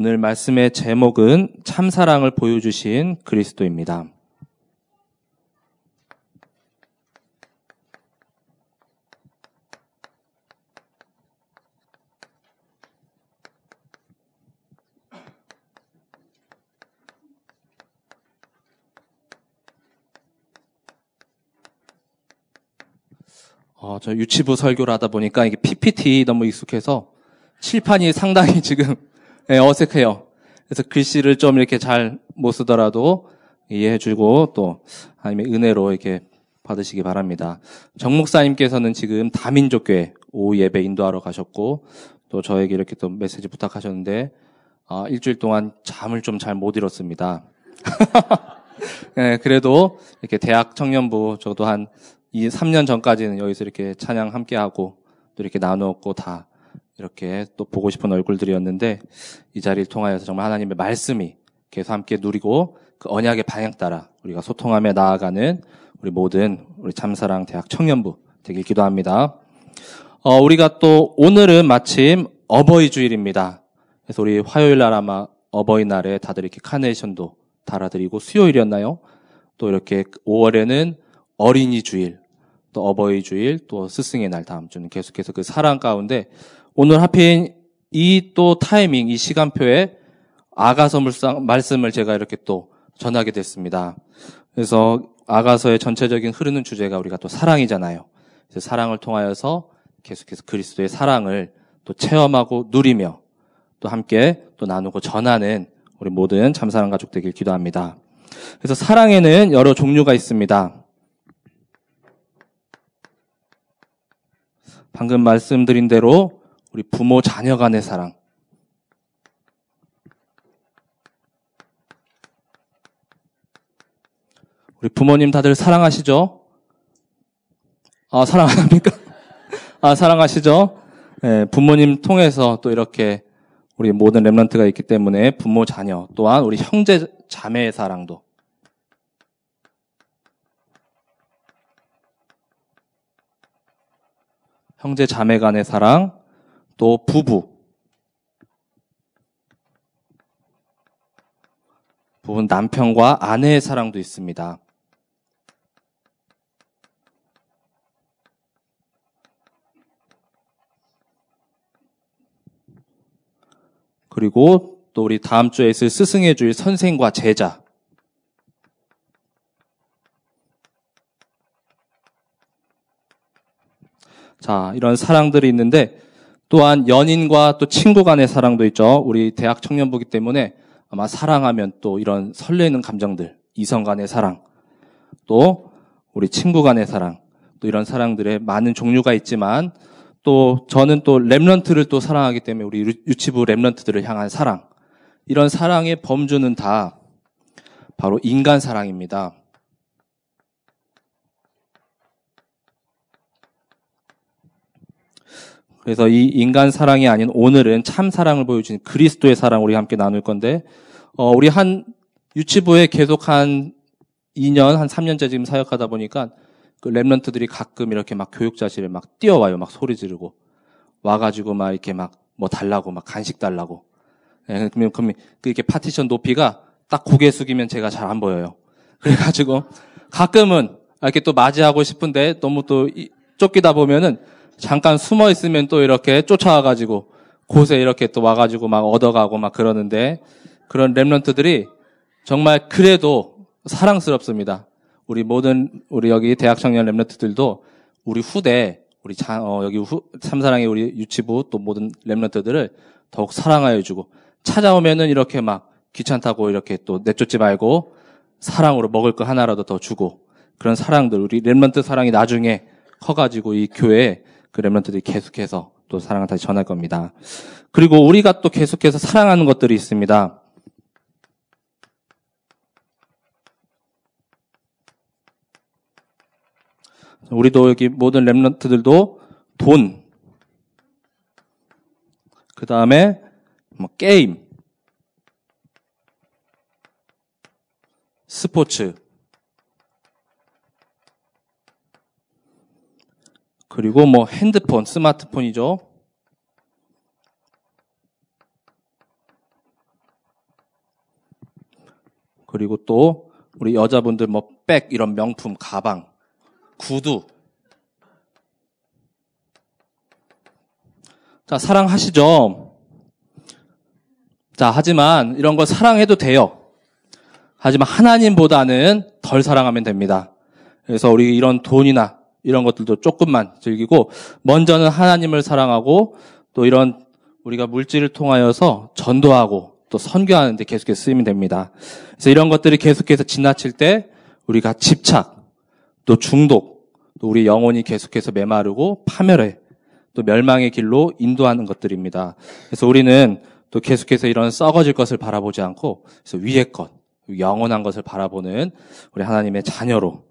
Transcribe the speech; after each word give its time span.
오늘 0.00 0.16
말씀의 0.16 0.70
제목은 0.70 1.54
참사랑을 1.64 2.30
보여주신 2.30 3.16
그리스도입니다. 3.24 4.06
어, 23.74 23.98
저 24.00 24.12
유치부 24.12 24.54
설교를 24.54 24.94
하다 24.94 25.08
보니까 25.08 25.44
이게 25.44 25.56
PPT 25.56 26.24
너무 26.24 26.46
익숙해서 26.46 27.10
칠판이 27.58 28.12
상당히 28.12 28.62
지금 28.62 28.94
네, 29.48 29.58
어색해요. 29.58 30.26
그래서 30.66 30.82
글씨를 30.82 31.36
좀 31.36 31.58
이렇게 31.58 31.78
잘 31.78 32.18
못 32.38 32.52
쓰더라도 32.52 33.26
이해해 33.68 33.98
주고 33.98 34.52
또 34.54 34.80
아니면 35.20 35.52
은혜로 35.52 35.90
이렇게 35.90 36.20
받으시기 36.62 37.02
바랍니다. 37.02 37.60
정 37.98 38.16
목사님께서는 38.16 38.92
지금 38.92 39.30
다민족교회 39.30 40.14
오후 40.32 40.56
예배 40.56 40.82
인도하러 40.82 41.20
가셨고 41.20 41.84
또 42.28 42.42
저에게 42.42 42.74
이렇게 42.74 42.94
또 42.94 43.08
메시지 43.08 43.48
부탁하셨는데 43.48 44.30
아, 44.86 45.04
일주일 45.08 45.38
동안 45.38 45.72
잠을 45.82 46.22
좀 46.22 46.38
잘못 46.38 46.76
잃었습니다. 46.76 47.44
네, 49.16 49.36
그래도 49.42 49.98
이렇게 50.22 50.38
대학 50.38 50.76
청년부 50.76 51.38
저도 51.40 51.66
한 51.66 51.88
2, 52.32 52.48
3년 52.48 52.86
전까지는 52.86 53.38
여기서 53.38 53.64
이렇게 53.64 53.94
찬양 53.94 54.32
함께 54.32 54.54
하고 54.54 54.98
또 55.34 55.42
이렇게 55.42 55.58
나누었고 55.58 56.12
다 56.12 56.46
이렇게 56.98 57.46
또 57.56 57.64
보고 57.64 57.90
싶은 57.90 58.10
얼굴들이었는데 58.12 58.98
이 59.54 59.60
자리를 59.60 59.86
통하여서 59.86 60.24
정말 60.24 60.46
하나님의 60.46 60.76
말씀이 60.76 61.36
계속 61.70 61.92
함께 61.92 62.18
누리고 62.20 62.76
그 62.98 63.08
언약의 63.10 63.44
방향 63.44 63.72
따라 63.72 64.08
우리가 64.24 64.40
소통하며 64.40 64.92
나아가는 64.92 65.62
우리 66.02 66.10
모든 66.10 66.66
우리 66.78 66.92
참사랑 66.92 67.46
대학 67.46 67.70
청년부 67.70 68.16
되길 68.42 68.64
기도합니다. 68.64 69.36
어, 70.22 70.40
우리가 70.40 70.78
또 70.80 71.14
오늘은 71.16 71.66
마침 71.66 72.26
어버이 72.48 72.90
주일입니다. 72.90 73.62
그래서 74.04 74.22
우리 74.22 74.40
화요일 74.40 74.78
날 74.78 74.92
아마 74.92 75.28
어버이날에 75.50 76.18
다들 76.18 76.44
이렇게 76.44 76.60
카네이션도 76.62 77.36
달아드리고 77.64 78.18
수요일이었나요? 78.18 78.98
또 79.56 79.68
이렇게 79.68 80.04
5월에는 80.26 80.96
어린이 81.36 81.82
주일, 81.82 82.18
또 82.72 82.86
어버이 82.86 83.22
주일, 83.22 83.66
또 83.68 83.86
스승의 83.86 84.28
날 84.28 84.44
다음 84.44 84.68
주는 84.68 84.88
계속해서 84.88 85.32
그 85.32 85.42
사랑 85.42 85.78
가운데 85.78 86.28
오늘 86.80 87.02
하필 87.02 87.56
이 87.90 88.30
또 88.36 88.56
타이밍, 88.56 89.08
이 89.08 89.16
시간표에 89.16 89.98
아가서 90.54 91.00
물상, 91.00 91.44
말씀을 91.44 91.90
제가 91.90 92.14
이렇게 92.14 92.36
또 92.44 92.70
전하게 92.96 93.32
됐습니다. 93.32 93.96
그래서 94.54 95.02
아가서의 95.26 95.80
전체적인 95.80 96.30
흐르는 96.30 96.62
주제가 96.62 96.96
우리가 96.98 97.16
또 97.16 97.26
사랑이잖아요. 97.26 98.04
그래서 98.48 98.60
사랑을 98.70 98.98
통하여서 98.98 99.70
계속해서 100.04 100.44
그리스도의 100.46 100.88
사랑을 100.88 101.52
또 101.84 101.94
체험하고 101.94 102.68
누리며 102.70 103.22
또 103.80 103.88
함께 103.88 104.44
또 104.56 104.66
나누고 104.66 105.00
전하는 105.00 105.66
우리 105.98 106.10
모든 106.10 106.52
참사랑 106.52 106.90
가족 106.90 107.10
되길 107.10 107.32
기도합니다. 107.32 107.96
그래서 108.60 108.76
사랑에는 108.76 109.50
여러 109.50 109.74
종류가 109.74 110.14
있습니다. 110.14 110.84
방금 114.92 115.22
말씀드린 115.22 115.88
대로 115.88 116.37
우리 116.72 116.82
부모 116.82 117.20
자녀 117.22 117.56
간의 117.56 117.82
사랑. 117.82 118.14
우리 124.80 124.88
부모님 124.88 125.30
다들 125.30 125.54
사랑하시죠? 125.54 126.44
아, 128.10 128.24
사랑 128.24 128.48
안 128.48 128.58
합니까? 128.58 128.90
아, 129.80 129.94
사랑하시죠? 129.94 130.82
네, 131.22 131.44
부모님 131.46 132.00
통해서 132.00 132.60
또 132.62 132.70
이렇게 132.70 133.24
우리 133.76 133.92
모든 133.92 134.22
랩런트가 134.22 134.68
있기 134.68 134.82
때문에 134.82 135.32
부모 135.32 135.64
자녀 135.64 136.08
또한 136.14 136.44
우리 136.44 136.56
형제 136.56 137.06
자매의 137.28 137.72
사랑도 137.72 138.22
형제 144.78 145.06
자매 145.06 145.38
간의 145.38 145.64
사랑 145.64 146.17
또 146.78 147.04
부부. 147.04 147.58
부분 152.22 152.46
남편과 152.46 153.18
아내의 153.20 153.60
사랑도 153.60 153.98
있습니다. 153.98 154.58
그리고 164.08 164.84
또 164.92 165.04
우리 165.04 165.20
다음 165.20 165.50
주에 165.50 165.70
있을 165.70 165.90
스승의 165.90 166.36
주일 166.36 166.54
선생과 166.54 167.10
제자. 167.10 167.62
자, 174.40 174.72
이런 174.76 174.96
사랑들이 174.96 175.48
있는데 175.48 176.07
또한 176.48 176.88
연인과 176.88 177.58
또 177.58 177.66
친구 177.66 178.04
간의 178.04 178.26
사랑도 178.26 178.64
있죠. 178.66 179.02
우리 179.04 179.32
대학 179.32 179.60
청년부기 179.60 180.06
때문에 180.06 180.54
아마 180.88 181.06
사랑하면 181.06 181.72
또 181.80 181.98
이런 181.98 182.32
설레는 182.34 182.80
감정들, 182.80 183.36
이성 183.54 183.84
간의 183.84 184.08
사랑, 184.08 184.40
또 185.26 185.70
우리 186.14 186.28
친구 186.28 186.62
간의 186.62 186.86
사랑, 186.86 187.18
또 187.60 187.68
이런 187.68 187.84
사랑들의 187.84 188.38
많은 188.38 188.72
종류가 188.72 189.12
있지만 189.14 189.72
또 190.22 190.66
저는 190.70 191.02
또 191.04 191.18
랩런트를 191.18 191.88
또 191.88 192.00
사랑하기 192.00 192.40
때문에 192.40 192.64
우리 192.64 193.02
유치부 193.06 193.44
랩런트들을 193.44 194.02
향한 194.04 194.30
사랑, 194.30 194.62
이런 195.26 195.50
사랑의 195.50 195.96
범주는 195.96 196.54
다 196.54 196.98
바로 197.98 198.18
인간 198.22 198.60
사랑입니다. 198.60 199.34
그래서 205.88 206.06
이 206.06 206.26
인간 206.26 206.70
사랑이 206.70 207.08
아닌 207.08 207.30
오늘은 207.32 207.82
참 207.82 208.10
사랑을 208.10 208.44
보여주는 208.44 208.78
그리스도의 208.84 209.34
사랑 209.34 209.64
우리 209.64 209.72
함께 209.72 209.96
나눌 209.96 210.20
건데, 210.20 210.62
어, 211.16 211.30
우리 211.30 211.48
한 211.48 211.86
유치부에 212.36 212.88
계속 212.88 213.26
한 213.26 213.72
2년, 214.36 214.76
한 214.76 214.86
3년째 214.86 215.30
지금 215.30 215.46
사역하다 215.46 215.86
보니까 215.86 216.28
그 216.82 216.90
remnant들이 216.90 217.46
가끔 217.48 217.90
이렇게 217.92 218.14
막 218.14 218.28
교역자실에 218.30 218.88
막 218.88 219.18
뛰어와요. 219.18 219.56
막 219.56 219.70
소리 219.70 219.96
지르고. 219.96 220.34
와가지고 221.02 221.54
막 221.54 221.70
이렇게 221.70 221.94
막 221.94 222.12
뭐 222.36 222.50
달라고, 222.50 222.90
막 222.90 223.06
간식 223.06 223.38
달라고. 223.38 223.84
예, 224.50 224.68
그러면, 224.70 224.92
그 225.40 225.48
이렇게 225.48 225.62
파티션 225.62 226.06
높이가 226.06 226.60
딱 226.88 227.02
고개 227.02 227.30
숙이면 227.30 227.68
제가 227.68 227.88
잘 227.88 228.10
안 228.10 228.20
보여요. 228.20 228.56
그래가지고 229.00 229.64
가끔은 230.10 230.76
이렇게 231.00 231.20
또 231.20 231.32
맞이하고 231.32 231.82
싶은데 231.82 232.40
너무 232.40 232.62
또 232.66 232.90
쫓기다 233.38 233.72
보면은 233.72 234.18
잠깐 234.58 234.98
숨어 234.98 235.30
있으면 235.30 235.68
또 235.68 235.80
이렇게 235.80 236.22
쫓아와가지고 236.22 237.08
곳에 237.46 237.80
이렇게 237.80 238.08
또 238.08 238.20
와가지고 238.22 238.68
막 238.68 238.80
얻어가고 238.84 239.38
막 239.38 239.52
그러는데 239.52 240.20
그런 240.68 240.92
remnant들이 240.94 241.66
정말 242.24 242.68
그래도 242.68 243.46
사랑스럽습니다. 243.64 244.66
우리 245.06 245.24
모든 245.24 245.70
우리 245.88 246.10
여기 246.10 246.34
대학 246.34 246.58
청년 246.58 246.86
랩런트들도 246.86 247.60
우리 248.04 248.20
후대 248.20 248.82
우리 249.02 249.14
자, 249.14 249.42
어, 249.42 249.64
여기 249.64 249.78
후, 249.78 250.02
삼사랑의 250.20 250.66
우리 250.66 250.82
유치부 250.82 251.44
또 251.50 251.58
모든 251.58 251.90
랩런트들을 252.06 252.70
더욱 253.10 253.32
사랑하여 253.32 253.80
주고 253.80 254.10
찾아오면은 254.42 255.08
이렇게 255.08 255.40
막 255.40 255.70
귀찮다고 255.94 256.50
이렇게 256.50 256.76
또 256.84 257.00
내쫓지 257.02 257.38
말고 257.38 257.94
사랑으로 258.40 258.88
먹을 258.88 259.12
거 259.12 259.24
하나라도 259.24 259.62
더 259.62 259.78
주고 259.78 260.20
그런 260.58 260.74
사랑들 260.74 261.20
우리 261.20 261.40
랩런트 261.40 261.82
사랑이 261.82 262.10
나중에 262.10 262.64
커가지고 263.00 263.54
이 263.54 263.68
교회에 263.68 264.22
그 264.50 264.60
렘런트들이 264.60 265.02
계속해서 265.02 265.72
또 265.88 265.98
사랑을 265.98 266.26
다시 266.26 266.46
전할 266.46 266.64
겁니다. 266.64 267.12
그리고 267.70 268.06
우리가 268.06 268.40
또 268.40 268.48
계속해서 268.48 268.98
사랑하는 268.98 269.44
것들이 269.44 269.74
있습니다. 269.74 270.42
우리도 277.30 277.68
여기 277.68 277.88
모든 277.88 278.24
렘런트들도 278.24 279.20
돈, 279.58 280.02
그 282.54 282.64
다음에 282.64 283.20
뭐 283.70 283.88
게임, 283.98 284.46
스포츠, 288.26 288.94
그리고 293.78 294.06
뭐 294.06 294.26
핸드폰, 294.26 294.84
스마트폰이죠. 294.84 295.78
그리고 302.44 302.76
또 302.86 303.30
우리 303.60 303.76
여자분들 303.76 304.26
뭐 304.26 304.48
백 304.66 304.88
이런 304.90 305.14
명품 305.14 305.54
가방, 305.56 306.08
구두. 306.76 307.24
자, 311.46 311.56
사랑하시죠? 311.56 312.76
자, 314.56 314.72
하지만 314.72 315.36
이런 315.36 315.54
거 315.54 315.64
사랑해도 315.64 316.16
돼요. 316.16 316.64
하지만 317.56 317.86
하나님보다는 317.86 319.08
덜 319.22 319.44
사랑하면 319.44 319.84
됩니다. 319.84 320.32
그래서 320.84 321.10
우리 321.10 321.36
이런 321.36 321.62
돈이나 321.62 322.17
이런 322.48 322.64
것들도 322.64 322.96
조금만 323.02 323.52
즐기고 323.60 324.10
먼저는 324.40 324.88
하나님을 324.88 325.42
사랑하고 325.42 326.16
또 326.54 326.64
이런 326.64 327.04
우리가 327.44 327.66
물질을 327.66 328.08
통하여서 328.08 328.92
전도하고 328.94 329.74
또 329.90 329.98
선교하는 329.98 330.56
데 330.56 330.64
계속해서 330.64 330.98
쓰이면 330.98 331.24
됩니다. 331.24 331.70
그래서 332.12 332.30
이런 332.30 332.48
것들이 332.48 332.78
계속해서 332.78 333.24
지나칠 333.24 333.72
때 333.72 334.08
우리가 334.46 334.72
집착, 334.72 335.44
또 336.06 336.16
중독, 336.16 336.90
또 337.20 337.28
우리 337.28 337.46
영혼이 337.46 337.82
계속해서 337.82 338.32
메마르고 338.32 339.04
파멸해, 339.04 339.58
또 340.14 340.22
멸망의 340.22 340.70
길로 340.70 341.12
인도하는 341.18 341.66
것들입니다. 341.66 342.34
그래서 342.68 342.86
우리는 342.86 343.42
또 343.70 343.78
계속해서 343.78 344.26
이런 344.26 344.50
썩어질 344.50 344.94
것을 344.94 345.18
바라보지 345.18 345.60
않고 345.60 346.06
그래서 346.24 346.38
위의 346.38 346.72
것, 346.72 346.92
영원한 347.38 347.82
것을 347.82 348.00
바라보는 348.00 348.70
우리 349.12 349.22
하나님의 349.22 349.64
자녀로 349.64 350.22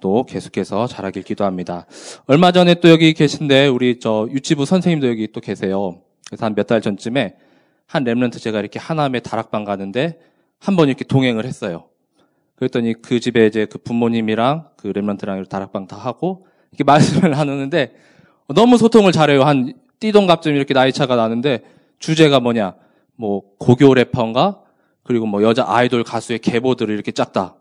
또 0.00 0.24
계속해서 0.24 0.86
자라길 0.86 1.22
기도합니다. 1.22 1.86
얼마 2.26 2.52
전에 2.52 2.74
또 2.74 2.90
여기 2.90 3.12
계신데 3.14 3.68
우리 3.68 3.98
저 4.00 4.28
유치부 4.30 4.64
선생님도 4.66 5.08
여기 5.08 5.28
또 5.32 5.40
계세요. 5.40 6.00
그래서 6.26 6.44
한 6.46 6.54
몇 6.54 6.66
달 6.66 6.80
전쯤에 6.80 7.36
한 7.86 8.04
remnant 8.04 8.40
제가 8.40 8.58
이렇게 8.60 8.78
하남에 8.78 9.20
다락방 9.20 9.64
가는데 9.64 10.18
한 10.58 10.76
번 10.76 10.88
이렇게 10.88 11.04
동행을 11.04 11.44
했어요. 11.44 11.84
그랬더니 12.56 12.94
그 13.02 13.20
집에 13.20 13.46
이제 13.46 13.66
그 13.66 13.78
부모님이랑 13.78 14.68
그 14.76 14.92
remnant랑 14.92 15.48
다락방 15.48 15.86
다 15.86 15.96
하고 15.96 16.46
이렇게 16.72 16.84
말씀을 16.84 17.30
나누는데 17.30 17.94
너무 18.54 18.78
소통을 18.78 19.12
잘해요. 19.12 19.42
한 19.42 19.74
띠동갑쯤 20.00 20.54
이렇게 20.56 20.74
나이 20.74 20.92
차가 20.92 21.16
나는데 21.16 21.62
주제가 21.98 22.40
뭐냐 22.40 22.74
뭐 23.16 23.42
고교 23.58 23.94
래퍼인가 23.94 24.60
그리고 25.02 25.26
뭐 25.26 25.42
여자 25.42 25.64
아이돌 25.66 26.02
가수의 26.04 26.38
계보들을 26.40 26.92
이렇게 26.94 27.12
짰다. 27.12 27.56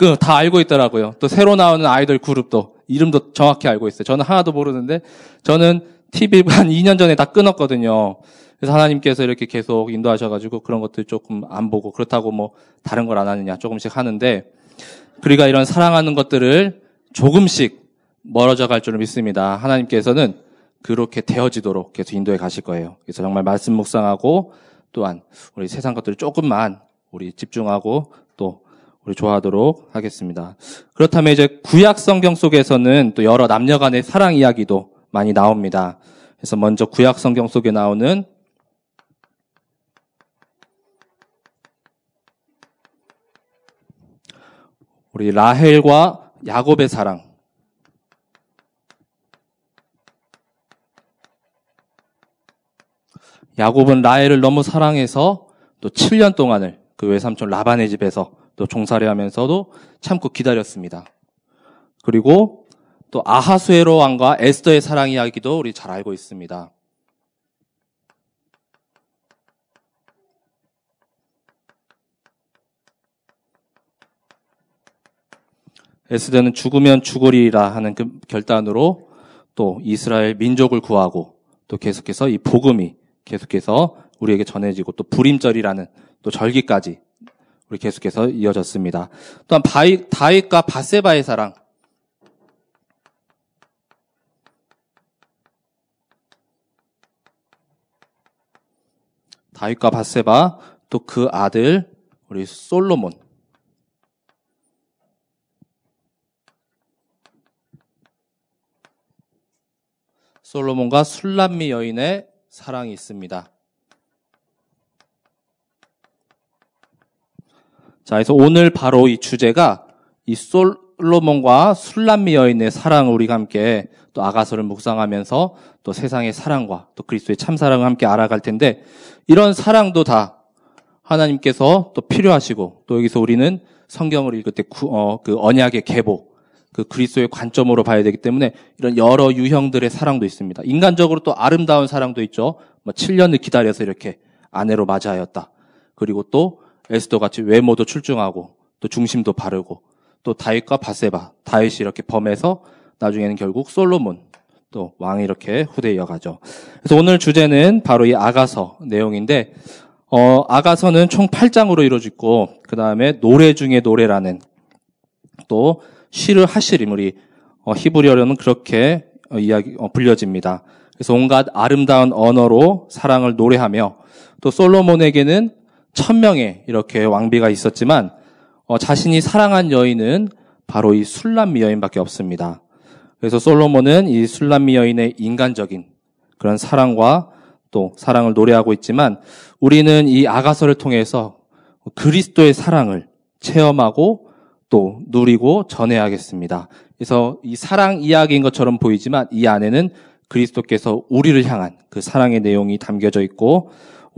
그 0.00 0.16
다 0.16 0.36
알고 0.36 0.60
있더라고요. 0.60 1.12
또 1.20 1.28
새로 1.28 1.56
나오는 1.56 1.84
아이돌 1.84 2.16
그룹도 2.18 2.76
이름도 2.88 3.34
정확히 3.34 3.68
알고 3.68 3.86
있어요. 3.86 4.04
저는 4.04 4.24
하나도 4.24 4.50
모르는데 4.52 5.02
저는 5.42 5.80
TV 6.10 6.42
한 6.48 6.68
2년 6.72 6.98
전에 6.98 7.14
다 7.14 7.26
끊었거든요. 7.26 8.16
그래서 8.58 8.72
하나님께서 8.72 9.22
이렇게 9.24 9.44
계속 9.44 9.92
인도하셔가지고 9.92 10.60
그런 10.60 10.80
것들 10.80 11.04
조금 11.04 11.42
안 11.50 11.70
보고 11.70 11.92
그렇다고 11.92 12.30
뭐 12.32 12.52
다른 12.82 13.04
걸 13.04 13.18
안 13.18 13.28
하느냐 13.28 13.58
조금씩 13.58 13.94
하는데 13.94 14.50
우리가 15.22 15.46
이런 15.46 15.66
사랑하는 15.66 16.14
것들을 16.14 16.80
조금씩 17.12 17.82
멀어져 18.22 18.68
갈 18.68 18.80
줄을 18.80 18.98
믿습니다. 19.00 19.56
하나님께서는 19.56 20.34
그렇게 20.82 21.20
되어지도록 21.20 21.92
계속 21.92 22.14
인도해 22.14 22.38
가실 22.38 22.62
거예요. 22.62 22.96
그래서 23.04 23.20
정말 23.22 23.42
말씀 23.42 23.74
묵상하고 23.74 24.54
또한 24.92 25.20
우리 25.56 25.68
세상 25.68 25.92
것들을 25.92 26.16
조금만 26.16 26.80
우리 27.10 27.34
집중하고 27.34 28.12
또 28.29 28.29
우리 29.04 29.14
좋아하도록 29.14 29.90
하겠습니다. 29.92 30.56
그렇다면 30.94 31.32
이제 31.32 31.60
구약 31.64 31.98
성경 31.98 32.34
속에서는 32.34 33.12
또 33.14 33.24
여러 33.24 33.46
남녀 33.46 33.78
간의 33.78 34.02
사랑 34.02 34.34
이야기도 34.34 34.92
많이 35.10 35.32
나옵니다. 35.32 35.98
그래서 36.36 36.56
먼저 36.56 36.86
구약 36.86 37.18
성경 37.18 37.48
속에 37.48 37.70
나오는 37.70 38.24
우리 45.12 45.32
라헬과 45.32 46.32
야곱의 46.46 46.88
사랑. 46.88 47.22
야곱은 53.58 54.00
라헬을 54.00 54.40
너무 54.40 54.62
사랑해서 54.62 55.48
또 55.80 55.88
7년 55.90 56.34
동안을 56.36 56.80
그 56.96 57.06
외삼촌 57.06 57.50
라반의 57.50 57.90
집에서 57.90 58.39
또 58.60 58.66
종살이 58.66 59.06
하면서도 59.06 59.72
참고 60.02 60.28
기다렸습니다. 60.28 61.06
그리고 62.02 62.66
또 63.10 63.22
아하수에로 63.24 63.96
왕과 63.96 64.36
에스더의 64.38 64.82
사랑 64.82 65.08
이야기도 65.08 65.58
우리 65.58 65.72
잘 65.72 65.90
알고 65.90 66.12
있습니다. 66.12 66.70
에스더는 76.10 76.52
죽으면 76.52 77.00
죽으리라 77.00 77.74
하는 77.74 77.94
그 77.94 78.20
결단으로 78.28 79.08
또 79.54 79.80
이스라엘 79.82 80.34
민족을 80.34 80.82
구하고 80.82 81.36
또 81.66 81.78
계속해서 81.78 82.28
이 82.28 82.36
복음이 82.36 82.94
계속해서 83.24 83.96
우리에게 84.18 84.44
전해지고 84.44 84.92
또 84.92 85.04
부림절이라는 85.04 85.86
또 86.20 86.30
절기까지 86.30 86.98
우리 87.70 87.78
계속해서 87.78 88.28
이어졌습니다. 88.28 89.08
또한 89.46 89.62
바이, 89.62 90.08
다윗과 90.10 90.62
밧세바의 90.62 91.22
사랑 91.22 91.54
다윗과 99.54 99.90
밧세바 99.90 100.58
또 100.90 101.00
그 101.00 101.28
아들 101.30 101.90
우리 102.28 102.44
솔로몬 102.44 103.12
솔로몬과 110.42 111.04
술람미 111.04 111.70
여인의 111.70 112.28
사랑이 112.48 112.92
있습니다. 112.92 113.52
자, 118.10 118.16
그래서 118.16 118.34
오늘 118.34 118.70
바로 118.70 119.06
이 119.06 119.18
주제가 119.18 119.84
이 120.26 120.34
솔로몬과 120.34 121.74
술람미 121.74 122.34
여인의 122.34 122.72
사랑을 122.72 123.12
우리가 123.12 123.34
함께 123.34 123.86
또 124.14 124.24
아가서를 124.24 124.64
묵상하면서 124.64 125.54
또 125.84 125.92
세상의 125.92 126.32
사랑과 126.32 126.88
또 126.96 127.04
그리스도의 127.04 127.36
참 127.36 127.56
사랑을 127.56 127.86
함께 127.86 128.06
알아갈 128.06 128.40
텐데 128.40 128.82
이런 129.28 129.54
사랑도 129.54 130.02
다 130.02 130.42
하나님께서 131.02 131.92
또 131.94 132.00
필요하시고 132.00 132.82
또 132.88 132.96
여기서 132.96 133.20
우리는 133.20 133.60
성경을 133.86 134.34
읽을 134.34 134.54
때 134.54 134.64
어, 134.86 135.22
그 135.22 135.36
언약의 135.38 135.82
계보 135.82 136.26
그 136.72 136.82
그리스도의 136.82 137.28
관점으로 137.30 137.84
봐야 137.84 138.02
되기 138.02 138.16
때문에 138.16 138.54
이런 138.80 138.96
여러 138.96 139.32
유형들의 139.32 139.88
사랑도 139.88 140.26
있습니다. 140.26 140.64
인간적으로 140.64 141.20
또 141.20 141.32
아름다운 141.36 141.86
사랑도 141.86 142.22
있죠. 142.22 142.56
뭐 142.82 142.92
7년을 142.92 143.40
기다려서 143.40 143.84
이렇게 143.84 144.18
아내로 144.50 144.84
맞이하였다. 144.84 145.48
그리고 145.94 146.24
또 146.24 146.59
에스더 146.90 147.18
같이 147.18 147.42
외모도 147.42 147.84
출중하고 147.84 148.50
또 148.80 148.88
중심도 148.88 149.32
바르고 149.32 149.82
또 150.22 150.34
다윗과 150.34 150.78
바세바, 150.78 151.32
다윗이 151.44 151.76
이렇게 151.80 152.02
범해서 152.02 152.62
나중에는 152.98 153.36
결국 153.36 153.70
솔로몬 153.70 154.20
또 154.70 154.92
왕이 154.98 155.24
이렇게 155.24 155.62
후대에 155.62 155.94
이어가죠. 155.94 156.38
그래서 156.82 156.96
오늘 156.96 157.18
주제는 157.18 157.82
바로 157.82 158.06
이 158.06 158.14
아가서 158.14 158.78
내용인데 158.82 159.52
어, 160.10 160.44
아가서는 160.48 161.08
총 161.08 161.28
8장으로 161.28 161.84
이루어지고 161.84 162.48
그 162.68 162.76
다음에 162.76 163.20
노래 163.20 163.54
중에 163.54 163.80
노래라는 163.80 164.40
또 165.48 165.82
시를 166.10 166.46
하시림 166.46 166.92
우리 166.92 167.14
어, 167.64 167.72
히브리어로는 167.74 168.36
그렇게 168.36 169.06
어, 169.30 169.38
이야기 169.38 169.74
어, 169.78 169.88
불려집니다. 169.92 170.62
그래서 170.94 171.14
온갖 171.14 171.46
아름다운 171.54 172.12
언어로 172.12 172.88
사랑을 172.90 173.36
노래하며 173.36 173.96
또 174.40 174.50
솔로몬에게는 174.50 175.59
천명의 175.92 176.64
이렇게 176.66 177.04
왕비가 177.04 177.48
있었지만 177.48 178.10
어, 178.66 178.78
자신이 178.78 179.20
사랑한 179.20 179.70
여인은 179.72 180.28
바로 180.66 180.94
이 180.94 181.04
술람미 181.04 181.62
여인밖에 181.62 181.98
없습니다. 181.98 182.62
그래서 183.18 183.38
솔로몬은 183.38 184.08
이 184.08 184.26
술람미 184.26 184.76
여인의 184.76 185.14
인간적인 185.18 185.86
그런 186.38 186.56
사랑과 186.56 187.30
또 187.70 187.92
사랑을 187.96 188.32
노래하고 188.34 188.72
있지만 188.74 189.18
우리는 189.58 190.08
이 190.08 190.26
아가서를 190.26 190.76
통해서 190.76 191.38
그리스도의 191.94 192.54
사랑을 192.54 193.08
체험하고 193.40 194.28
또 194.68 195.00
누리고 195.08 195.66
전해야겠습니다. 195.68 196.68
그래서 196.96 197.38
이 197.42 197.56
사랑 197.56 198.02
이야기인 198.02 198.42
것처럼 198.42 198.78
보이지만 198.78 199.26
이 199.30 199.46
안에는 199.46 199.90
그리스도께서 200.28 201.02
우리를 201.08 201.44
향한 201.46 201.76
그 201.88 202.00
사랑의 202.00 202.40
내용이 202.40 202.78
담겨져 202.78 203.20
있고 203.22 203.70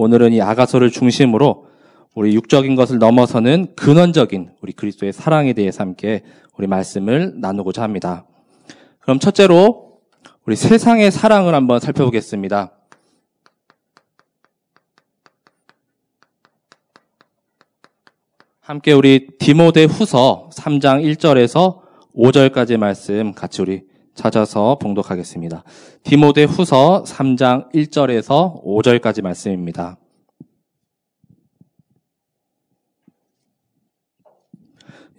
오늘은 0.02 0.32
이 0.32 0.42
아가서를 0.42 0.90
중심으로 0.90 1.68
우리 2.14 2.34
육적인 2.34 2.74
것을 2.74 2.98
넘어서는 2.98 3.74
근원적인 3.76 4.50
우리 4.60 4.72
그리스도의 4.72 5.12
사랑에 5.12 5.52
대해서 5.52 5.84
함께 5.84 6.22
우리 6.58 6.66
말씀을 6.66 7.40
나누고자 7.40 7.82
합니다. 7.82 8.26
그럼 8.98 9.20
첫째로 9.20 10.00
우리 10.44 10.56
세상의 10.56 11.12
사랑을 11.12 11.54
한번 11.54 11.78
살펴보겠습니다. 11.78 12.72
함께 18.60 18.92
우리 18.92 19.28
디모데 19.38 19.84
후서 19.84 20.50
3장 20.52 21.04
1절에서 21.04 21.80
5절까지 22.16 22.76
말씀 22.76 23.32
같이 23.34 23.62
우리 23.62 23.91
찾아서 24.14 24.78
봉독하겠습니다. 24.80 25.64
디모데 26.02 26.44
후서 26.44 27.02
3장 27.06 27.72
1절에서 27.72 28.62
5절까지 28.64 29.22
말씀입니다. 29.22 29.96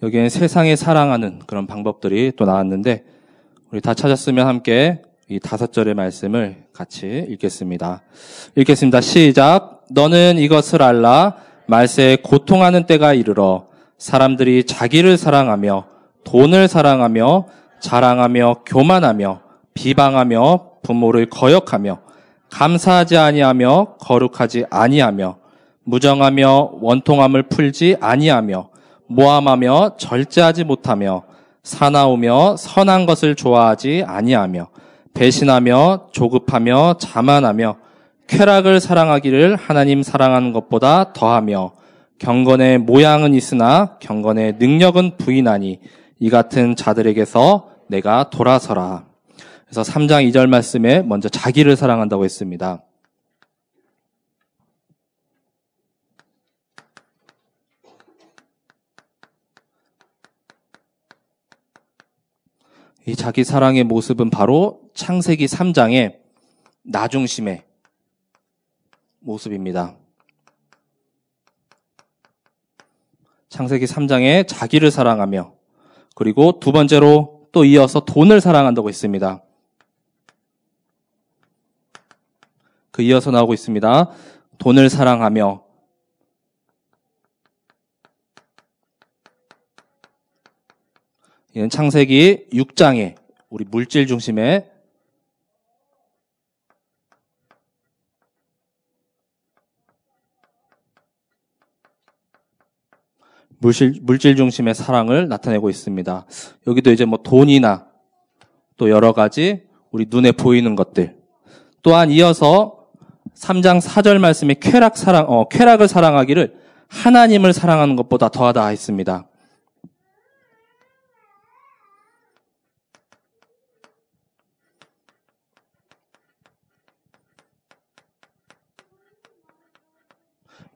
여기엔 0.04 0.30
세상에 0.30 0.76
사랑하는 0.76 1.40
그런 1.48 1.66
방법들이 1.66 2.34
또 2.36 2.46
나왔는데 2.46 3.06
우리 3.72 3.80
다 3.82 3.94
찾았으면 3.94 4.46
함께 4.46 5.02
이 5.30 5.40
다섯 5.40 5.72
절의 5.72 5.94
말씀을 5.94 6.66
같이 6.74 7.26
읽겠습니다. 7.30 8.04
읽겠습니다. 8.56 9.02
시작. 9.02 9.86
너는 9.90 10.38
이것을 10.38 10.82
알라. 10.84 11.38
말세에 11.68 12.18
고통하는 12.18 12.86
때가 12.86 13.14
이르러 13.14 13.68
사람들이 13.98 14.66
자기를 14.66 15.18
사랑하며 15.18 15.86
돈을 16.26 16.68
사랑하며 16.68 17.48
자랑하며 17.84 18.62
교만하며 18.66 19.42
비방하며 19.74 20.66
부모를 20.84 21.30
거역하며 21.30 22.00
감사하지 22.50 23.18
아니하며 23.18 23.96
거룩하지 24.00 24.66
아니하며 24.70 25.36
무정하며 25.84 26.72
원통함을 26.80 27.44
풀지 27.44 27.98
아니하며 28.00 28.70
모함하며 29.08 29.98
절제하지 29.98 30.63
못하며 30.63 31.24
사나우며 31.63 32.56
선한 32.58 33.06
것을 33.06 33.36
좋아하지 33.36 34.06
아니하며 34.08 34.70
배신하며 35.13 36.08
조급하며 36.12 36.96
자만하며 37.00 37.75
쾌락을 38.28 38.80
사랑하기를 38.80 39.58
하나님 39.58 40.04
사랑하는 40.04 40.54
것보다 40.54 41.12
더하며 41.12 41.74
경건의 42.18 42.78
모양은 42.78 43.34
있으나 43.34 43.98
경건의 44.00 44.56
능력은 44.58 45.18
부인하니 45.18 45.80
이 46.20 46.30
같은 46.30 46.78
자들에게서 46.78 47.73
내가 47.94 48.32
돌아서라. 48.32 49.06
그래서 49.66 49.84
3장 49.84 50.28
2절 50.30 50.48
말씀에 50.48 51.04
먼저 51.04 51.30
자기를 51.30 51.76
사랑한다고 51.76 52.26
했습니다. 52.26 52.84
이 63.06 63.16
자기 63.16 63.44
사랑의 63.44 63.84
모습은 63.84 64.30
바로 64.32 64.82
창세기 64.96 65.46
3장의 65.46 66.20
나중심의 66.84 67.64
모습입니다. 69.20 69.96
창세기 73.50 73.86
3장에 73.86 74.48
자기를 74.48 74.90
사랑하며 74.90 75.54
그리고 76.16 76.60
두 76.60 76.72
번째로 76.72 77.43
또 77.53 77.63
이어서 77.63 78.00
돈을 78.03 78.41
사랑한다고 78.41 78.89
했습니다. 78.89 79.43
그 82.91 83.03
이어서 83.03 83.29
나오고 83.31 83.53
있습니다. 83.53 84.12
돈을 84.57 84.89
사랑하며 84.89 85.63
이는 91.53 91.69
창세기 91.69 92.48
6장에 92.51 93.15
우리 93.50 93.65
물질 93.65 94.07
중심의 94.07 94.73
물질, 103.63 103.93
물질 104.01 104.36
중심의 104.36 104.75
사랑을 104.75 105.29
나타내고 105.29 105.70
있습니다. 105.70 106.25
여기도 106.67 106.91
이제 106.91 107.05
뭐 107.05 107.20
돈이나 107.24 107.86
또 108.75 108.89
여러 108.89 109.13
가지 109.13 109.63
우리 109.91 110.05
눈에 110.10 110.34
보이는 110.34 110.75
것들. 110.75 111.15
또한 111.82 112.12
이어서 112.12 112.88
3장 113.36 113.82
4절 113.82 114.20
말씀에 114.20 114.55
쾌락 114.60 114.98
사랑, 114.98 115.25
어, 115.29 115.48
쾌락을 115.48 115.88
사랑하기를 115.88 116.55
하나님을 116.89 117.53
사랑하는 117.53 117.96
것보다 117.96 118.27
더하다 118.27 118.67
했습니다. 118.67 119.27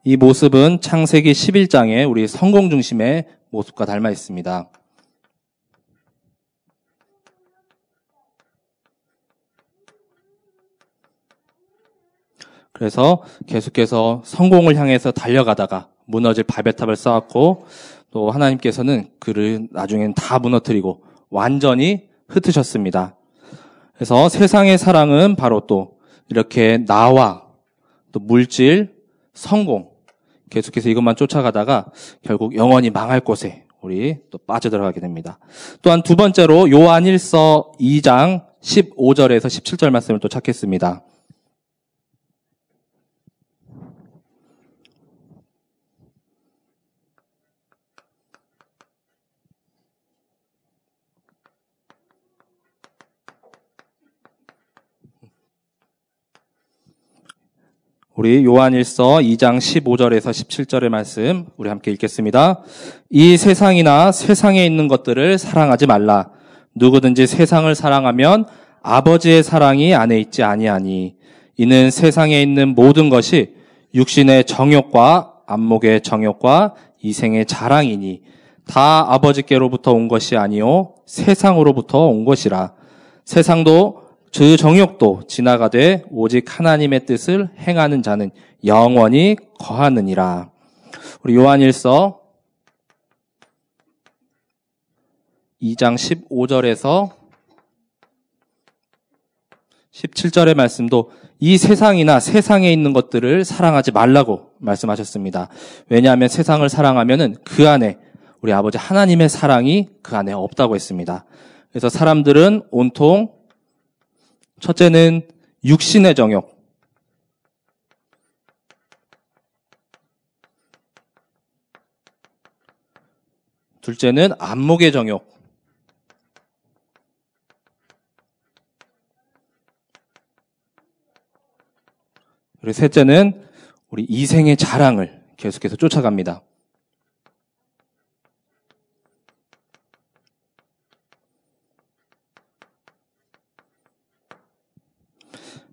이 0.08 0.16
모습은 0.16 0.80
창세기 0.80 1.32
11장에 1.32 2.08
우리 2.08 2.26
성공 2.26 2.70
중심의 2.70 3.26
모습과 3.50 3.84
닮아 3.84 4.08
있습니다. 4.08 4.70
그래서 12.72 13.22
계속해서 13.46 14.22
성공을 14.24 14.76
향해서 14.76 15.10
달려가다가 15.12 15.90
무너질 16.06 16.44
바벨탑을 16.44 16.96
쌓았고 16.96 17.66
또 18.10 18.30
하나님께서는 18.30 19.10
그를 19.18 19.68
나중엔 19.72 20.14
다 20.14 20.38
무너뜨리고 20.38 21.04
완전히 21.28 22.08
흩으셨습니다. 22.28 23.14
그래서 23.92 24.30
세상의 24.30 24.78
사랑은 24.78 25.36
바로 25.36 25.66
또 25.66 25.98
이렇게 26.30 26.78
나와 26.86 27.44
또 28.10 28.20
물질, 28.20 28.96
성공 29.34 29.97
계속해서 30.50 30.88
이것만 30.88 31.16
쫓아가다가 31.16 31.86
결국 32.22 32.54
영원히 32.54 32.90
망할 32.90 33.20
곳에 33.20 33.64
우리 33.80 34.16
또 34.30 34.38
빠져들어가게 34.38 35.00
됩니다. 35.00 35.38
또한 35.82 36.02
두 36.02 36.16
번째로 36.16 36.70
요한 36.70 37.04
1서 37.04 37.78
2장 37.78 38.44
15절에서 38.60 39.46
17절 39.46 39.90
말씀을 39.90 40.20
또 40.20 40.28
찾겠습니다. 40.28 41.02
우리 58.18 58.44
요한일서 58.44 59.18
2장 59.18 59.58
15절에서 59.58 60.30
17절의 60.32 60.88
말씀 60.88 61.46
우리 61.56 61.68
함께 61.68 61.92
읽겠습니다. 61.92 62.64
이 63.10 63.36
세상이나 63.36 64.10
세상에 64.10 64.66
있는 64.66 64.88
것들을 64.88 65.38
사랑하지 65.38 65.86
말라. 65.86 66.28
누구든지 66.74 67.28
세상을 67.28 67.72
사랑하면 67.76 68.46
아버지의 68.82 69.44
사랑이 69.44 69.94
안에 69.94 70.18
있지 70.18 70.42
아니하니 70.42 71.14
이는 71.58 71.92
세상에 71.92 72.42
있는 72.42 72.74
모든 72.74 73.08
것이 73.08 73.54
육신의 73.94 74.46
정욕과 74.46 75.34
안목의 75.46 76.00
정욕과 76.00 76.74
이생의 77.00 77.46
자랑이니 77.46 78.22
다 78.66 79.12
아버지께로부터 79.12 79.92
온 79.92 80.08
것이 80.08 80.36
아니요 80.36 80.94
세상으로부터 81.06 82.08
온 82.08 82.24
것이라 82.24 82.72
세상도 83.24 84.07
그 84.34 84.56
정욕도 84.56 85.22
지나가되 85.26 86.04
오직 86.10 86.58
하나님의 86.58 87.06
뜻을 87.06 87.48
행하는 87.58 88.02
자는 88.02 88.30
영원히 88.64 89.36
거하느니라. 89.58 90.50
우리 91.24 91.34
요한일서 91.34 92.20
2장 95.62 95.96
15절에서 95.96 97.10
17절의 99.92 100.54
말씀도 100.54 101.10
이 101.40 101.56
세상이나 101.58 102.20
세상에 102.20 102.72
있는 102.72 102.92
것들을 102.92 103.44
사랑하지 103.44 103.92
말라고 103.92 104.50
말씀하셨습니다. 104.58 105.48
왜냐하면 105.88 106.28
세상을 106.28 106.68
사랑하면은 106.68 107.36
그 107.44 107.68
안에 107.68 107.98
우리 108.40 108.52
아버지 108.52 108.78
하나님의 108.78 109.28
사랑이 109.28 109.88
그 110.02 110.16
안에 110.16 110.32
없다고 110.32 110.76
했습니다. 110.76 111.24
그래서 111.70 111.88
사람들은 111.88 112.62
온통 112.70 113.37
첫째는 114.60 115.28
육신의 115.64 116.14
정욕. 116.14 116.56
둘째는 123.80 124.32
안목의 124.38 124.92
정욕. 124.92 125.38
그리고 132.60 132.72
셋째는 132.72 133.48
우리 133.88 134.04
이생의 134.04 134.56
자랑을 134.56 135.22
계속해서 135.36 135.76
쫓아갑니다. 135.76 136.42